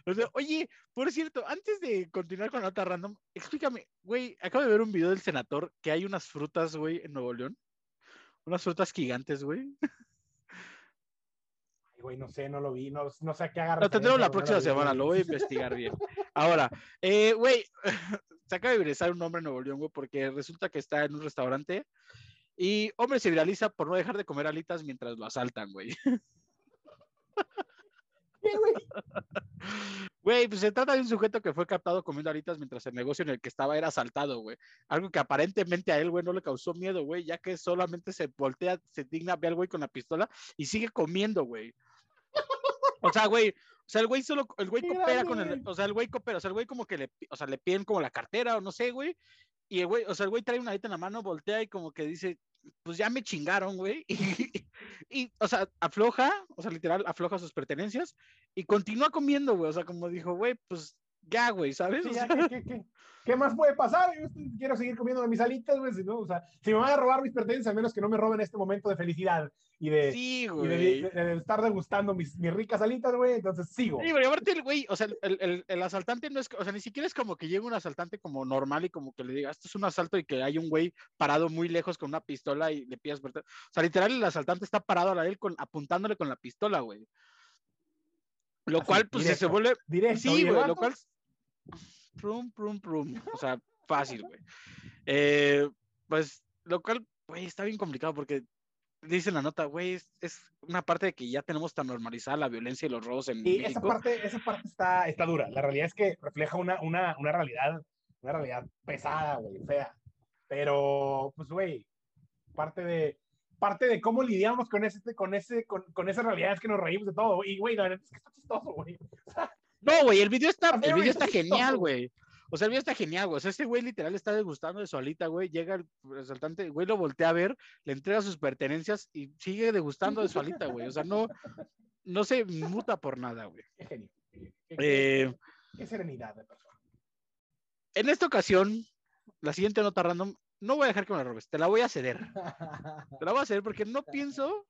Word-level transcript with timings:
o 0.06 0.14
sea, 0.14 0.28
oye, 0.32 0.70
por 0.94 1.12
cierto, 1.12 1.44
antes 1.46 1.80
de 1.80 2.08
continuar 2.10 2.50
con 2.50 2.62
la 2.62 2.68
nota 2.68 2.84
random, 2.84 3.14
explícame, 3.34 3.86
güey, 4.02 4.36
acabo 4.40 4.64
de 4.64 4.70
ver 4.70 4.80
un 4.80 4.92
video 4.92 5.10
del 5.10 5.20
senador 5.20 5.72
que 5.82 5.90
hay 5.90 6.04
unas 6.04 6.26
frutas, 6.26 6.76
güey, 6.76 7.02
en 7.04 7.12
Nuevo 7.12 7.34
León. 7.34 7.56
Unas 8.46 8.62
frutas 8.62 8.92
gigantes, 8.92 9.42
güey. 9.42 9.74
Güey, 12.04 12.18
no 12.18 12.28
sé, 12.28 12.50
no 12.50 12.60
lo 12.60 12.70
vi, 12.70 12.90
no, 12.90 13.08
no 13.22 13.32
sé 13.32 13.44
a 13.44 13.50
qué 13.50 13.62
agarrar. 13.62 13.82
Lo 13.82 13.88
tendremos 13.88 14.20
la 14.20 14.30
próxima 14.30 14.60
semana, 14.60 14.92
lo 14.92 15.06
voy 15.06 15.20
a 15.20 15.22
investigar 15.22 15.74
bien. 15.74 15.94
Ahora, 16.34 16.68
eh, 17.00 17.32
güey, 17.32 17.64
se 18.46 18.56
acaba 18.56 18.72
de 18.72 18.78
viralizar 18.78 19.10
un 19.10 19.22
hombre 19.22 19.38
en 19.38 19.44
Nuevo 19.44 19.62
León, 19.62 19.78
güey, 19.78 19.90
porque 19.90 20.30
resulta 20.30 20.68
que 20.68 20.80
está 20.80 21.06
en 21.06 21.14
un 21.14 21.22
restaurante 21.22 21.86
y 22.58 22.90
hombre 22.98 23.20
se 23.20 23.30
viraliza 23.30 23.70
por 23.70 23.88
no 23.88 23.94
dejar 23.94 24.18
de 24.18 24.26
comer 24.26 24.46
alitas 24.46 24.84
mientras 24.84 25.16
lo 25.16 25.24
asaltan, 25.24 25.72
güey. 25.72 25.96
Güey, 30.20 30.48
pues 30.48 30.60
se 30.60 30.72
trata 30.72 30.92
de 30.92 31.00
un 31.00 31.08
sujeto 31.08 31.40
que 31.40 31.54
fue 31.54 31.66
captado 31.66 32.04
comiendo 32.04 32.30
alitas 32.30 32.58
mientras 32.58 32.84
el 32.84 32.94
negocio 32.94 33.22
en 33.22 33.30
el 33.30 33.40
que 33.40 33.48
estaba 33.48 33.78
era 33.78 33.88
asaltado, 33.88 34.40
güey. 34.40 34.58
Algo 34.88 35.10
que 35.10 35.18
aparentemente 35.18 35.90
a 35.90 35.98
él, 35.98 36.10
güey, 36.10 36.22
no 36.22 36.34
le 36.34 36.42
causó 36.42 36.74
miedo, 36.74 37.02
güey, 37.02 37.24
ya 37.24 37.38
que 37.38 37.56
solamente 37.56 38.12
se 38.12 38.26
voltea, 38.36 38.78
se 38.90 39.04
digna, 39.04 39.36
ve 39.36 39.48
al 39.48 39.54
güey 39.54 39.68
con 39.68 39.80
la 39.80 39.88
pistola 39.88 40.28
y 40.58 40.66
sigue 40.66 40.90
comiendo, 40.90 41.44
güey. 41.44 41.74
O 43.04 43.12
sea, 43.12 43.26
güey, 43.26 43.50
o 43.50 43.88
sea, 43.88 44.00
el 44.00 44.06
güey 44.06 44.22
solo, 44.22 44.46
el 44.56 44.70
güey 44.70 44.82
coopera 44.82 45.24
con 45.24 45.38
el, 45.38 45.62
o 45.66 45.74
sea, 45.74 45.84
el 45.84 45.92
güey 45.92 46.08
coopera, 46.08 46.38
o 46.38 46.40
sea, 46.40 46.48
el 46.48 46.54
güey 46.54 46.64
como 46.64 46.86
que 46.86 46.96
le, 46.96 47.10
o 47.28 47.36
sea, 47.36 47.46
le 47.46 47.58
piden 47.58 47.84
como 47.84 48.00
la 48.00 48.10
cartera 48.10 48.56
o 48.56 48.62
no 48.62 48.72
sé, 48.72 48.92
güey. 48.92 49.14
Y 49.68 49.80
el 49.80 49.86
güey, 49.86 50.04
o 50.04 50.14
sea, 50.14 50.24
el 50.24 50.30
güey 50.30 50.42
trae 50.42 50.58
una 50.58 50.70
alita 50.70 50.88
en 50.88 50.92
la 50.92 50.98
mano, 50.98 51.22
voltea 51.22 51.60
y 51.60 51.68
como 51.68 51.92
que 51.92 52.06
dice, 52.06 52.38
pues 52.82 52.96
ya 52.96 53.10
me 53.10 53.22
chingaron, 53.22 53.76
güey. 53.76 54.06
Y, 55.10 55.20
y, 55.20 55.32
o 55.38 55.46
sea, 55.46 55.68
afloja, 55.80 56.32
o 56.56 56.62
sea, 56.62 56.70
literal, 56.70 57.04
afloja 57.06 57.38
sus 57.38 57.52
pertenencias 57.52 58.16
y 58.54 58.64
continúa 58.64 59.10
comiendo, 59.10 59.54
güey. 59.54 59.68
O 59.68 59.72
sea, 59.72 59.84
como 59.84 60.08
dijo, 60.08 60.32
güey, 60.32 60.54
pues 60.66 60.96
ya, 61.28 61.50
güey, 61.50 61.72
¿sabes? 61.72 62.04
Sí, 62.04 62.10
ya, 62.12 62.26
¿qué, 62.28 62.34
qué, 62.48 62.62
qué, 62.62 62.84
qué 63.24 63.36
más 63.36 63.54
puede 63.54 63.74
pasar? 63.74 64.10
Yo 64.20 64.28
quiero 64.58 64.76
seguir 64.76 64.96
comiendo 64.96 65.26
mis 65.28 65.40
alitas, 65.40 65.78
güey. 65.78 65.92
Si 65.92 66.04
no, 66.04 66.18
o 66.18 66.26
sea, 66.26 66.42
si 66.62 66.70
me 66.72 66.78
van 66.78 66.90
a 66.90 66.96
robar 66.96 67.22
mis 67.22 67.32
pertenencias, 67.32 67.68
al 67.68 67.76
menos 67.76 67.92
que 67.92 68.00
no 68.00 68.08
me 68.08 68.16
roben 68.16 68.40
este 68.40 68.56
momento 68.56 68.88
de 68.88 68.96
felicidad 68.96 69.50
y 69.78 69.90
de, 69.90 70.12
sí, 70.12 70.42
y 70.42 70.46
de, 70.46 70.48
güey. 70.52 71.02
de- 71.02 71.10
de 71.10 71.36
estar 71.36 71.60
degustando 71.62 72.14
mis, 72.14 72.36
mis 72.38 72.52
ricas 72.52 72.80
alitas, 72.82 73.14
güey. 73.14 73.34
Entonces 73.34 73.68
sigo. 73.70 74.00
Sí, 74.02 74.10
pero 74.12 74.28
aparte 74.28 74.52
el 74.52 74.62
güey, 74.62 74.86
o 74.88 74.96
sea, 74.96 75.08
el, 75.22 75.38
el, 75.40 75.64
el 75.66 75.82
asaltante 75.82 76.30
no 76.30 76.40
es, 76.40 76.48
o 76.58 76.62
sea, 76.64 76.72
ni 76.72 76.80
siquiera 76.80 77.06
es 77.06 77.14
como 77.14 77.36
que 77.36 77.48
llegue 77.48 77.60
un 77.66 77.74
asaltante 77.74 78.18
como 78.18 78.44
normal 78.44 78.84
y 78.84 78.90
como 78.90 79.12
que 79.12 79.24
le 79.24 79.32
diga, 79.34 79.50
esto 79.50 79.68
es 79.68 79.74
un 79.74 79.84
asalto 79.84 80.16
y 80.18 80.24
que 80.24 80.42
hay 80.42 80.58
un 80.58 80.68
güey 80.68 80.94
parado 81.16 81.48
muy 81.48 81.68
lejos 81.68 81.98
con 81.98 82.10
una 82.10 82.20
pistola 82.20 82.70
y 82.72 82.84
le 82.86 82.96
pidas, 82.98 83.20
perten-". 83.22 83.42
o 83.42 83.72
sea, 83.72 83.82
literal 83.82 84.12
el 84.12 84.24
asaltante 84.24 84.64
está 84.64 84.80
parado 84.80 85.10
a 85.10 85.14
la 85.14 85.26
él 85.26 85.38
con, 85.38 85.54
apuntándole 85.58 86.16
con 86.16 86.28
la 86.28 86.36
pistola, 86.36 86.80
güey. 86.80 87.06
Lo 88.66 88.78
Así, 88.78 88.86
cual, 88.86 89.08
pues, 89.10 89.24
si 89.24 89.28
se 89.28 89.34
directo. 89.34 89.48
vuelve, 89.52 89.74
Directo. 89.86 90.20
Sí, 90.20 90.44
güey, 90.48 90.66
lo 90.66 90.74
cual. 90.76 90.94
Prum, 92.20 92.50
prum, 92.52 92.80
prum. 92.80 93.20
O 93.32 93.36
sea, 93.36 93.58
fácil, 93.86 94.22
güey. 94.22 94.40
Eh, 95.06 95.68
pues, 96.08 96.42
lo 96.64 96.80
cual, 96.80 97.04
güey, 97.26 97.44
está 97.44 97.64
bien 97.64 97.76
complicado 97.76 98.14
porque 98.14 98.42
dice 99.02 99.30
en 99.30 99.34
la 99.34 99.42
nota, 99.42 99.64
güey, 99.64 99.94
es, 99.94 100.08
es 100.20 100.40
una 100.62 100.82
parte 100.82 101.06
de 101.06 101.12
que 101.12 101.28
ya 101.28 101.42
tenemos 101.42 101.74
tan 101.74 101.86
normalizada 101.86 102.36
la 102.36 102.48
violencia 102.48 102.86
y 102.86 102.90
los 102.90 103.04
robos 103.04 103.28
en 103.28 103.46
Y 103.46 103.64
esa 103.64 103.80
parte, 103.80 104.26
esa 104.26 104.38
parte 104.38 104.68
está, 104.68 105.08
está 105.08 105.26
dura. 105.26 105.48
La 105.50 105.62
realidad 105.62 105.86
es 105.86 105.94
que 105.94 106.16
refleja 106.20 106.56
una, 106.56 106.80
una, 106.80 107.16
una 107.18 107.32
realidad, 107.32 107.82
una 108.22 108.32
realidad 108.32 108.66
pesada, 108.84 109.36
güey, 109.36 109.58
fea. 109.64 109.94
Pero, 110.48 111.32
pues, 111.36 111.48
güey, 111.48 111.86
parte 112.54 112.84
de, 112.84 113.18
parte 113.58 113.86
de 113.86 114.00
cómo 114.00 114.22
lidiamos 114.22 114.68
con 114.68 114.84
ese, 114.84 115.14
con 115.14 115.34
ese, 115.34 115.64
con, 115.64 115.82
con 115.92 116.08
esa 116.08 116.22
realidad 116.22 116.52
es 116.52 116.60
que 116.60 116.68
nos 116.68 116.80
reímos 116.80 117.06
de 117.06 117.14
todo. 117.14 117.44
Y, 117.44 117.58
güey, 117.58 117.76
la 117.76 117.84
verdad 117.84 118.00
es 118.02 118.10
que 118.10 118.16
está 118.16 118.30
chistoso, 118.32 118.72
güey. 118.72 118.96
O 119.26 119.30
sea, 119.30 119.50
No, 119.84 120.04
güey, 120.04 120.20
el 120.20 120.28
video 120.28 120.50
está, 120.50 120.70
el 120.82 120.94
video 120.94 121.10
está 121.10 121.26
genial, 121.26 121.76
güey. 121.76 122.10
O 122.50 122.56
sea, 122.56 122.66
el 122.66 122.70
video 122.70 122.78
está 122.80 122.94
genial, 122.94 123.26
güey. 123.26 123.36
O 123.38 123.40
sea, 123.40 123.50
este 123.50 123.64
güey 123.64 123.82
literal 123.82 124.14
está 124.14 124.32
degustando 124.32 124.80
de 124.80 124.86
su 124.86 124.96
alita, 124.96 125.26
güey. 125.26 125.48
Llega 125.48 125.74
el 125.74 125.86
asaltante, 126.18 126.62
el 126.62 126.72
güey 126.72 126.86
lo 126.86 126.96
voltea 126.96 127.30
a 127.30 127.32
ver, 127.32 127.56
le 127.84 127.92
entrega 127.92 128.22
sus 128.22 128.36
pertenencias 128.38 129.08
y 129.12 129.32
sigue 129.38 129.72
degustando 129.72 130.22
de 130.22 130.28
su 130.28 130.38
alita, 130.38 130.66
güey. 130.66 130.86
O 130.86 130.92
sea, 130.92 131.04
no, 131.04 131.26
no 132.04 132.24
se 132.24 132.44
muta 132.44 132.96
por 132.96 133.18
nada, 133.18 133.46
güey. 133.46 133.64
qué 133.76 133.86
genio. 133.86 134.08
Qué- 134.32 134.52
Eh, 134.78 135.34
qué 135.76 135.86
serenidad 135.86 136.34
de 136.34 136.44
persona. 136.44 136.78
en 137.94 138.08
esta 138.08 138.26
ocasión, 138.26 138.84
la 139.40 139.52
siguiente 139.52 139.82
nota 139.82 140.02
random, 140.02 140.34
no 140.60 140.76
voy 140.76 140.84
a 140.84 140.88
dejar 140.88 141.06
que 141.06 141.12
me 141.12 141.18
la 141.18 141.24
robes, 141.24 141.48
te 141.48 141.58
la 141.58 141.66
voy 141.66 141.80
a 141.82 141.88
ceder. 141.88 142.18
Te 143.20 143.24
la 143.24 143.32
voy 143.32 143.42
a 143.42 143.46
ceder 143.46 143.62
porque 143.62 143.84
no 143.84 144.02
pienso, 144.02 144.66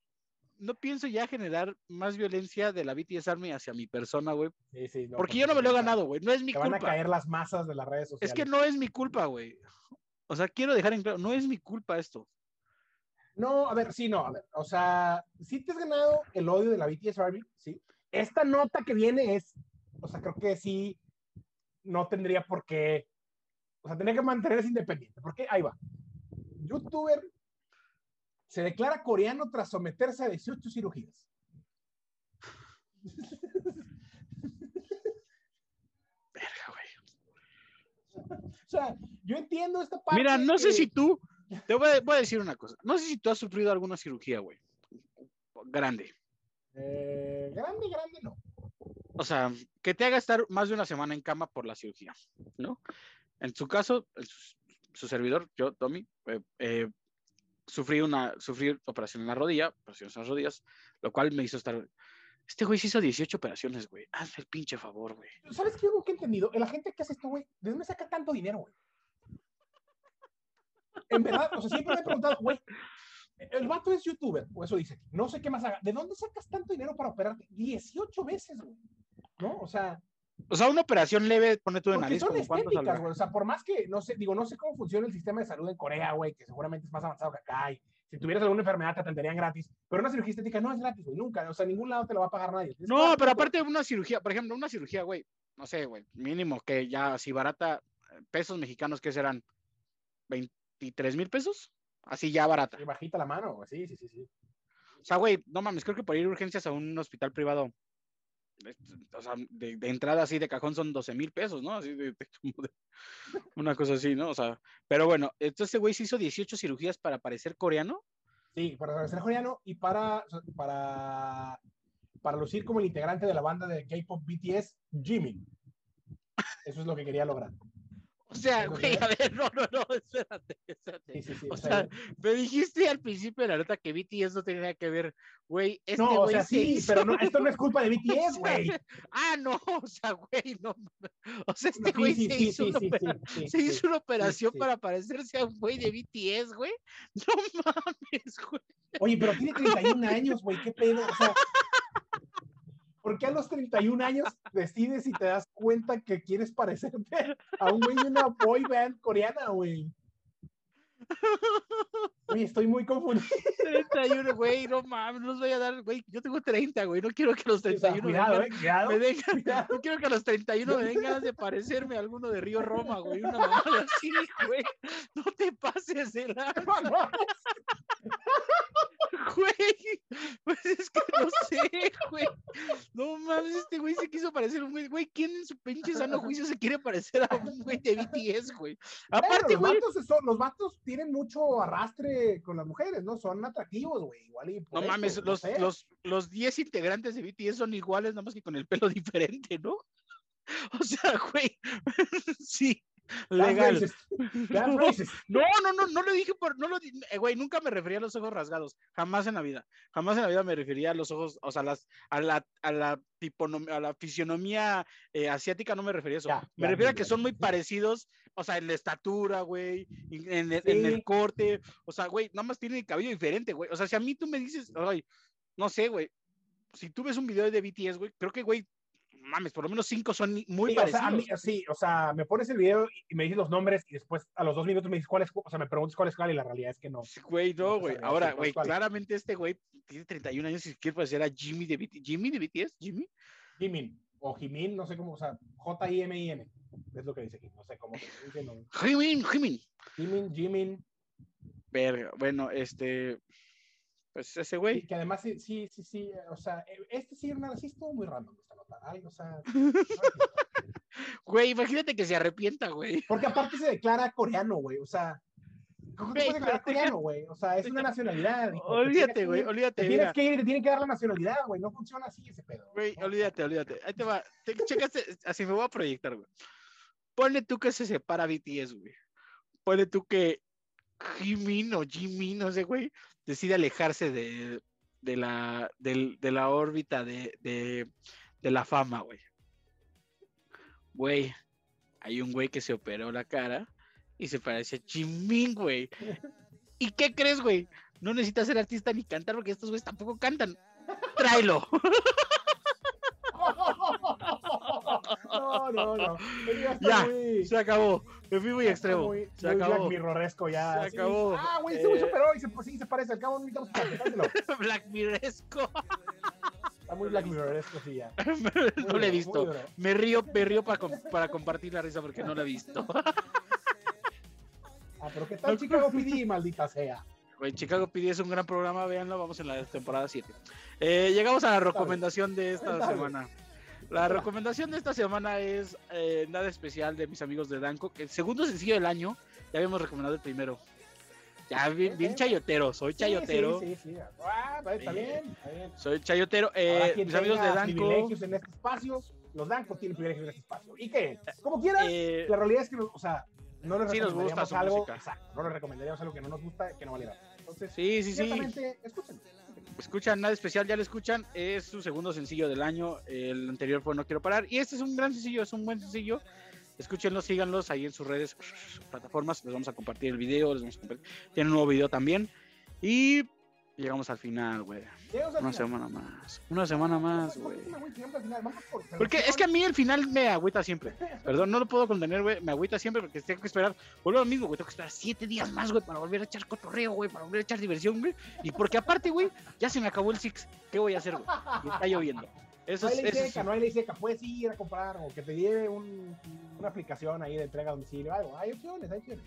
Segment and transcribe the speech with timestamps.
[0.58, 4.50] no pienso ya generar más violencia de la BTS Army hacia mi persona, güey.
[4.72, 6.20] Sí, sí, no, Porque yo no me lo he ganado, güey.
[6.20, 6.92] No es mi Te van a culpa.
[6.92, 8.30] caer las masas de las redes sociales.
[8.30, 9.58] Es que no es mi culpa, güey.
[10.26, 12.26] O sea, quiero dejar en claro, no es mi culpa esto.
[13.36, 16.70] No, a ver, sí, no, a ver, o sea, sí te has ganado el odio
[16.70, 17.82] de la BTS Army, sí.
[18.12, 19.52] Esta nota que viene es,
[20.00, 20.96] o sea, creo que sí,
[21.82, 23.08] no tendría por qué,
[23.82, 25.76] o sea, tendría que mantenerse independiente, porque ahí va.
[26.60, 27.20] Youtuber
[28.54, 31.28] se declara coreano tras someterse a 18 cirugías.
[36.32, 36.86] Verga, güey.
[38.64, 40.20] O sea, yo entiendo esta parte.
[40.20, 41.18] Mira, no sé que- si tú,
[41.66, 42.76] te voy a, voy a decir una cosa.
[42.84, 44.56] No sé si tú has sufrido alguna cirugía, güey.
[45.66, 46.14] Grande.
[46.74, 48.36] Eh, grande, grande, no.
[49.14, 52.14] O sea, que te haga estar más de una semana en cama por la cirugía,
[52.58, 52.80] ¿no?
[53.40, 54.06] En su caso,
[54.92, 56.88] su servidor, yo, Tommy, eh, eh,
[57.66, 60.64] sufrí una sufrí operación en la rodilla, operaciones en las rodillas,
[61.02, 61.86] lo cual me hizo estar.
[62.46, 64.06] Este güey se hizo 18 operaciones, güey.
[64.12, 65.30] Hazme el pinche favor, güey.
[65.50, 65.86] ¿Sabes qué?
[65.86, 66.50] Yo nunca he entendido.
[66.54, 68.74] La gente que hace esto, güey, ¿de dónde saca tanto dinero, güey?
[71.08, 72.60] En verdad, o sea, siempre me he preguntado, güey,
[73.38, 75.00] el vato es youtuber, o eso dice.
[75.10, 75.78] No sé qué más haga.
[75.82, 77.46] ¿De dónde sacas tanto dinero para operarte?
[77.50, 78.76] 18 veces, güey.
[79.40, 79.58] ¿No?
[79.58, 80.00] O sea,
[80.48, 83.12] O sea, una operación leve, pone tú de nariz, son estéticas, güey.
[83.12, 85.46] O sea, por más que, no sé, digo, no sé cómo funciona el sistema de
[85.46, 87.72] salud en Corea, güey, que seguramente es más avanzado que acá.
[87.72, 87.80] Y
[88.10, 89.68] si tuvieras alguna enfermedad te atenderían gratis.
[89.88, 91.48] Pero una cirugía estética no es gratis, güey, nunca.
[91.48, 92.76] O sea, en ningún lado te lo va a pagar nadie.
[92.80, 95.24] No, pero aparte de una cirugía, por ejemplo, una cirugía, güey,
[95.56, 99.42] no sé, güey, mínimo que ya así barata, eh, pesos mexicanos que serán
[100.28, 101.70] 23 mil pesos,
[102.02, 102.78] así ya barata.
[102.84, 103.68] Bajita la mano, güey.
[103.68, 104.28] Sí, sí, sí, sí.
[105.00, 107.70] O sea, güey, no mames, creo que por ir a urgencias a un hospital privado,
[109.16, 111.72] o sea, de, entrada así de cajón son 12 mil pesos, ¿no?
[111.72, 112.16] Así de, de-
[113.56, 114.30] una cosa así, ¿no?
[114.30, 118.02] O sea, pero bueno, entonces este güey se hizo 18 cirugías para parecer coreano.
[118.54, 120.24] Sí, para ser coreano y para,
[120.56, 121.58] para,
[122.22, 125.44] para lucir como el integrante de la banda de K-pop BTS, Jimin.
[126.64, 127.50] Eso es lo que quería lograr.
[128.34, 131.12] O sea, güey, a ver, no, no, no, espérate, espérate.
[131.12, 131.46] Sí, sí, sí.
[131.50, 134.90] O sea, me dijiste al principio de la nota que BTS no tenía nada que
[134.90, 135.14] ver,
[135.48, 135.80] güey.
[135.86, 137.90] Este no, o güey sea, se sí, hizo- pero no, esto no es culpa de
[137.90, 138.70] BTS, güey.
[139.12, 140.74] Ah, no, o sea, güey, no.
[141.46, 142.80] O sea, este güey se, hizo una
[143.46, 146.72] se hizo una operación para parecerse a un güey de BTS, güey.
[147.26, 148.62] No mames, güey.
[149.00, 151.04] Oye, pero tiene 31 años, güey, qué pedo.
[151.04, 151.34] O sea,
[153.04, 157.72] ¿por qué a los 31 años decides y te das cuenta que quieres parecerte a
[157.72, 159.92] un güey de una boy band coreana, güey?
[162.34, 163.26] Estoy muy confundido.
[163.58, 166.02] 31, güey, no mames, no los voy a dar, güey.
[166.08, 167.02] Yo tengo 30, güey.
[167.02, 168.88] No quiero que a los O sea, 31 cuidado, eh, cuidado.
[168.88, 169.66] me den- cuidado.
[169.70, 172.62] no quiero que a los 31 me den ganas de parecerme a alguno de Río
[172.62, 173.20] Roma, güey.
[173.20, 174.10] Una mamada así,
[174.46, 174.64] güey.
[175.14, 177.10] No te pases de lanza,
[179.34, 179.54] güey.
[180.44, 182.26] Pues es que no sé, güey.
[182.92, 184.88] No mames, este güey se quiso parecer un güey.
[184.88, 188.52] Güey, ¿quién en su pinche sano juicio se quiere parecer a un güey de BTS,
[188.58, 188.78] güey?
[189.10, 189.74] Aparte, los, güey.
[189.80, 193.18] vatos son- los vatos tienen mucho arrastre con las mujeres, ¿no?
[193.18, 194.24] Son atractivos, güey.
[194.26, 195.58] Igual y por No eso, mames, no los, sé.
[195.58, 199.58] los, los 10 integrantes de BTS son iguales, nada más que con el pelo diferente,
[199.58, 199.76] ¿no?
[200.78, 201.58] O sea, güey,
[202.38, 202.82] sí,
[203.30, 203.80] legal.
[204.50, 204.76] No.
[205.28, 206.78] No, no, no, lo dije por, no lo,
[207.10, 210.22] eh, güey, nunca me refería a los ojos rasgados, jamás en la vida, jamás en
[210.22, 213.00] la vida me refería a los ojos, o sea, las, a la, a la
[213.70, 216.94] a la fisionomía eh, asiática no me refería a eso, Ya, me ya, refiero a
[216.94, 220.94] que son muy parecidos, o sea, en la estatura, güey, en, en el, en el
[220.96, 221.02] Sí.
[221.02, 224.00] corte, o sea, güey, nada más tienen el cabello diferente, güey, o sea, si a
[224.00, 225.04] mí tú me dices, ay,
[225.56, 226.10] no sé, güey,
[226.72, 228.66] si tú ves un video de BTS, güey, creo que, güey,
[229.24, 231.02] mames, por lo menos cinco son muy Sí, o sea, parecidos.
[231.02, 233.94] a mí- sí, o sea, me pones el video y me dices los nombres y
[233.94, 236.16] después a los dos minutos me dices cuál es, o sea, me preguntas cuál es
[236.16, 237.02] cuál y la realidad es que no.
[237.28, 237.96] Güey, No güey.
[238.02, 242.00] Ahora, güey, claramente este güey tiene 31 años y quiere parecer a Jimmy de BTS.
[242.04, 242.74] ¿Jimmy de BTS?
[242.78, 243.08] ¿Jimmy?
[243.58, 246.46] Jimin o Jimin, no sé cómo, o sea, J-I-M-I-N,
[246.94, 247.94] es lo que dice aquí, no sé cómo.
[248.72, 249.60] Jimin, Jimin.
[249.96, 250.84] Jimin, Jimin,
[251.70, 253.18] Verga, bueno, este.
[254.14, 254.86] Pues ese y güey.
[254.86, 258.06] que además sí, sí, sí, sí, o sea, eh, este sí, una, sí estuvo muy
[258.06, 259.42] random esta nota, ay, o sea,
[261.26, 263.02] Güey, imagínate que se arrepienta, güey.
[263.08, 265.20] porque aparte se declara coreano, güey, o sea,
[265.96, 267.24] ¿Cómo Güey, te declarar coreano, güey?
[267.28, 268.52] O sea, es una nacionalidad.
[268.52, 268.64] hijo.
[268.66, 269.82] Olvídate, güey, olvídate.
[269.82, 271.60] Te tienes que ir y te tienen que dar la nacionalidad, güey.
[271.60, 272.68] No funciona así ese pedo.
[272.74, 273.06] Güey, No.
[273.06, 273.78] olvídate, olvídate.
[273.84, 274.24] Ahí te va.
[274.44, 276.26] Te, checaste, así me voy a proyectar, güey.
[277.14, 278.92] Ponle tú que se separa BTS, güey.
[279.62, 280.40] Ponle tú que
[281.18, 282.90] Jimin o Jimin, no sé, güey,
[283.26, 284.60] decide alejarse de,
[285.00, 287.88] de, la, de la órbita de, de,
[288.42, 289.18] de la fama, güey.
[290.94, 291.34] Güey,
[292.00, 293.68] hay un güey que se operó la cara
[294.18, 295.90] y se parece a Jimin, güey.
[296.78, 297.68] ¿Y qué crees, güey?
[298.00, 300.56] No necesitas ser artista ni cantar porque estos güeyes tampoco cantan.
[301.16, 301.66] Tráelo.
[305.58, 306.18] No, no, no.
[306.80, 308.04] Ya muy- Se acabó.
[308.30, 309.06] Me fui muy extremo.
[309.06, 309.74] Muy, Se muy acabó.
[309.76, 310.80] Black Mirroresco ya.
[310.88, 311.36] Se acabó.
[311.38, 312.04] Ah, güey, se Eh.
[312.04, 313.12] operó y se, pues, sí, se parece.
[313.12, 314.28] Al cabo no necesitamos.
[314.58, 315.70] Black Mirresco.
[316.80, 318.10] Está muy Black Mirroresco, sí, ya.
[318.26, 319.44] no Muy lo he duro, visto.
[319.46, 319.58] duro.
[319.76, 322.86] Me río, me río para, com- para compartir la risa porque no lo he visto.
[325.00, 327.04] Ah, pero ¿qué tal Chicago PD, maldita sea?
[327.38, 330.32] Güey, Chicago PD es un gran programa, véanlo, vamos en la temporada 7.
[330.80, 333.28] Eh, llegamos a la recomendación de esta semana.
[333.94, 338.02] La recomendación de esta semana es eh, nada especial de mis amigos de Danco, que
[338.02, 339.16] el segundo sencillo del año,
[339.52, 340.58] ya habíamos recomendado el primero.
[341.48, 343.60] Ya, bien, bien chayotero, soy chayotero.
[343.60, 343.96] Sí, sí, sí.
[344.20, 345.72] Ah, está está bien, está bien.
[345.76, 346.50] Soy chayotero.
[346.56, 347.64] Eh, mis amigos de Danco.
[347.66, 349.00] privilegios en este espacio.
[349.32, 350.74] Los Dancos tienen privilegios en este espacio.
[350.76, 351.20] ¿Y qué?
[351.40, 353.26] Como quieras, eh, la realidad es que, o sea,
[353.62, 356.28] no les Sí nos gusta recomendaríamos su algo, exacto, no les recomendaríamos algo que no
[356.30, 357.36] nos gusta, que no vale pena.
[357.38, 358.22] Entonces, sí, sí, sí.
[358.82, 359.22] escúchenlo.
[359.78, 363.94] Escuchan nada especial, ya lo escuchan, es su segundo sencillo del año, el anterior fue
[363.94, 366.20] No Quiero Parar, y este es un gran sencillo, es un buen sencillo,
[366.78, 368.36] escúchenlo, síganlos ahí en sus redes,
[368.90, 371.88] plataformas, les vamos a compartir el video, les vamos a compartir, tienen un nuevo video
[371.88, 372.28] también,
[372.80, 373.24] y
[373.76, 375.54] llegamos al final, güey, una final.
[375.54, 377.58] semana más, una semana más, ¿Por güey.
[378.98, 380.92] Porque es que a mí el final me agüita siempre.
[381.24, 382.40] Perdón, no lo puedo contener, güey.
[382.40, 383.74] Me agüita siempre porque tengo que esperar.
[384.02, 384.56] Vuelvo a lo mismo, güey.
[384.56, 387.10] Tengo que esperar siete días más, güey, para volver a echar cotorreo, güey.
[387.10, 388.14] Para volver a echar diversión, güey.
[388.42, 390.46] Y porque aparte, güey, ya se me acabó el Six.
[390.70, 391.24] ¿Qué voy a hacer, güey?
[391.74, 392.26] Está lloviendo.
[392.66, 392.98] Eso No es.
[392.98, 393.92] hay ley eso es- seca, no hay ley seca.
[393.92, 396.16] Puedes ir a comprar o que te lleve un-
[396.58, 398.14] una aplicación ahí de entrega a domicilio.
[398.14, 398.38] Algo.
[398.38, 399.24] Hay opciones, hay opciones.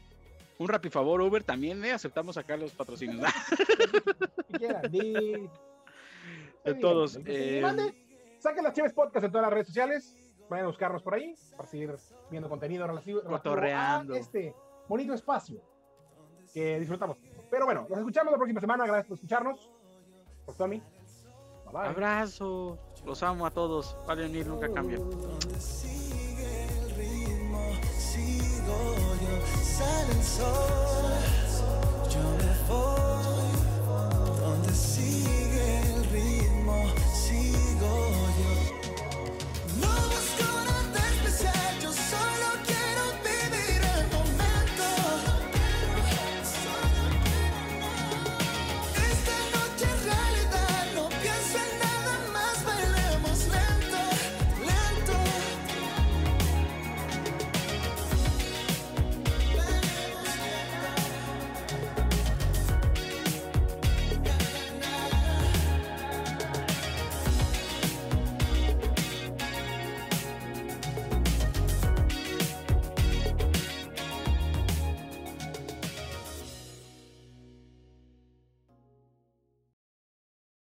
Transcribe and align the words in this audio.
Un 0.60 0.68
Rappi 0.68 0.90
favor, 0.90 1.22
Uber 1.22 1.44
también, 1.44 1.84
¿eh? 1.86 1.92
Aceptamos 1.92 2.38
acá 2.38 2.58
los 2.58 2.72
patrocinios. 2.72 3.22
Si 4.48 4.54
quieran, 4.54 4.92
di. 4.92 5.50
De 6.64 6.74
todos. 6.76 7.20
Eh, 7.26 7.60
mande, 7.62 7.94
Saquen 8.40 8.64
las 8.64 8.74
Chéves 8.74 8.94
Podcast 8.94 9.26
en 9.26 9.32
todas 9.32 9.44
las 9.46 9.54
redes 9.54 9.68
sociales. 9.68 10.16
Vayan 10.50 10.66
a 10.66 10.70
buscarnos 10.70 11.04
por 11.04 11.16
ahí 11.16 11.36
para 11.56 11.68
seguir 11.68 11.94
viendo 12.32 12.48
contenido 12.48 12.88
relativo, 12.88 13.22
relativo 13.22 14.14
a 14.14 14.18
este 14.18 14.56
bonito 14.88 15.14
espacio 15.14 15.62
que 16.54 16.80
disfrutamos. 16.80 17.18
Pero 17.52 17.66
bueno, 17.66 17.86
nos 17.90 18.00
escuchamos 18.00 18.32
la 18.32 18.38
próxima 18.38 18.62
semana. 18.62 18.86
Gracias 18.86 19.08
por 19.08 19.16
escucharnos. 19.16 19.72
Por 20.46 20.56
Tommy. 20.56 20.80
Bye 20.80 21.74
bye. 21.74 21.88
abrazo. 21.90 22.78
Los 23.06 23.22
amo 23.24 23.46
a 23.46 23.52
todos. 23.52 23.98
Vale, 24.08 24.26
unir 24.26 24.48
nunca 24.48 24.72
cambia. 24.72 25.00
Sigo 29.78 29.86
yo, 29.86 30.48
sale 31.48 32.44
el 32.44 32.97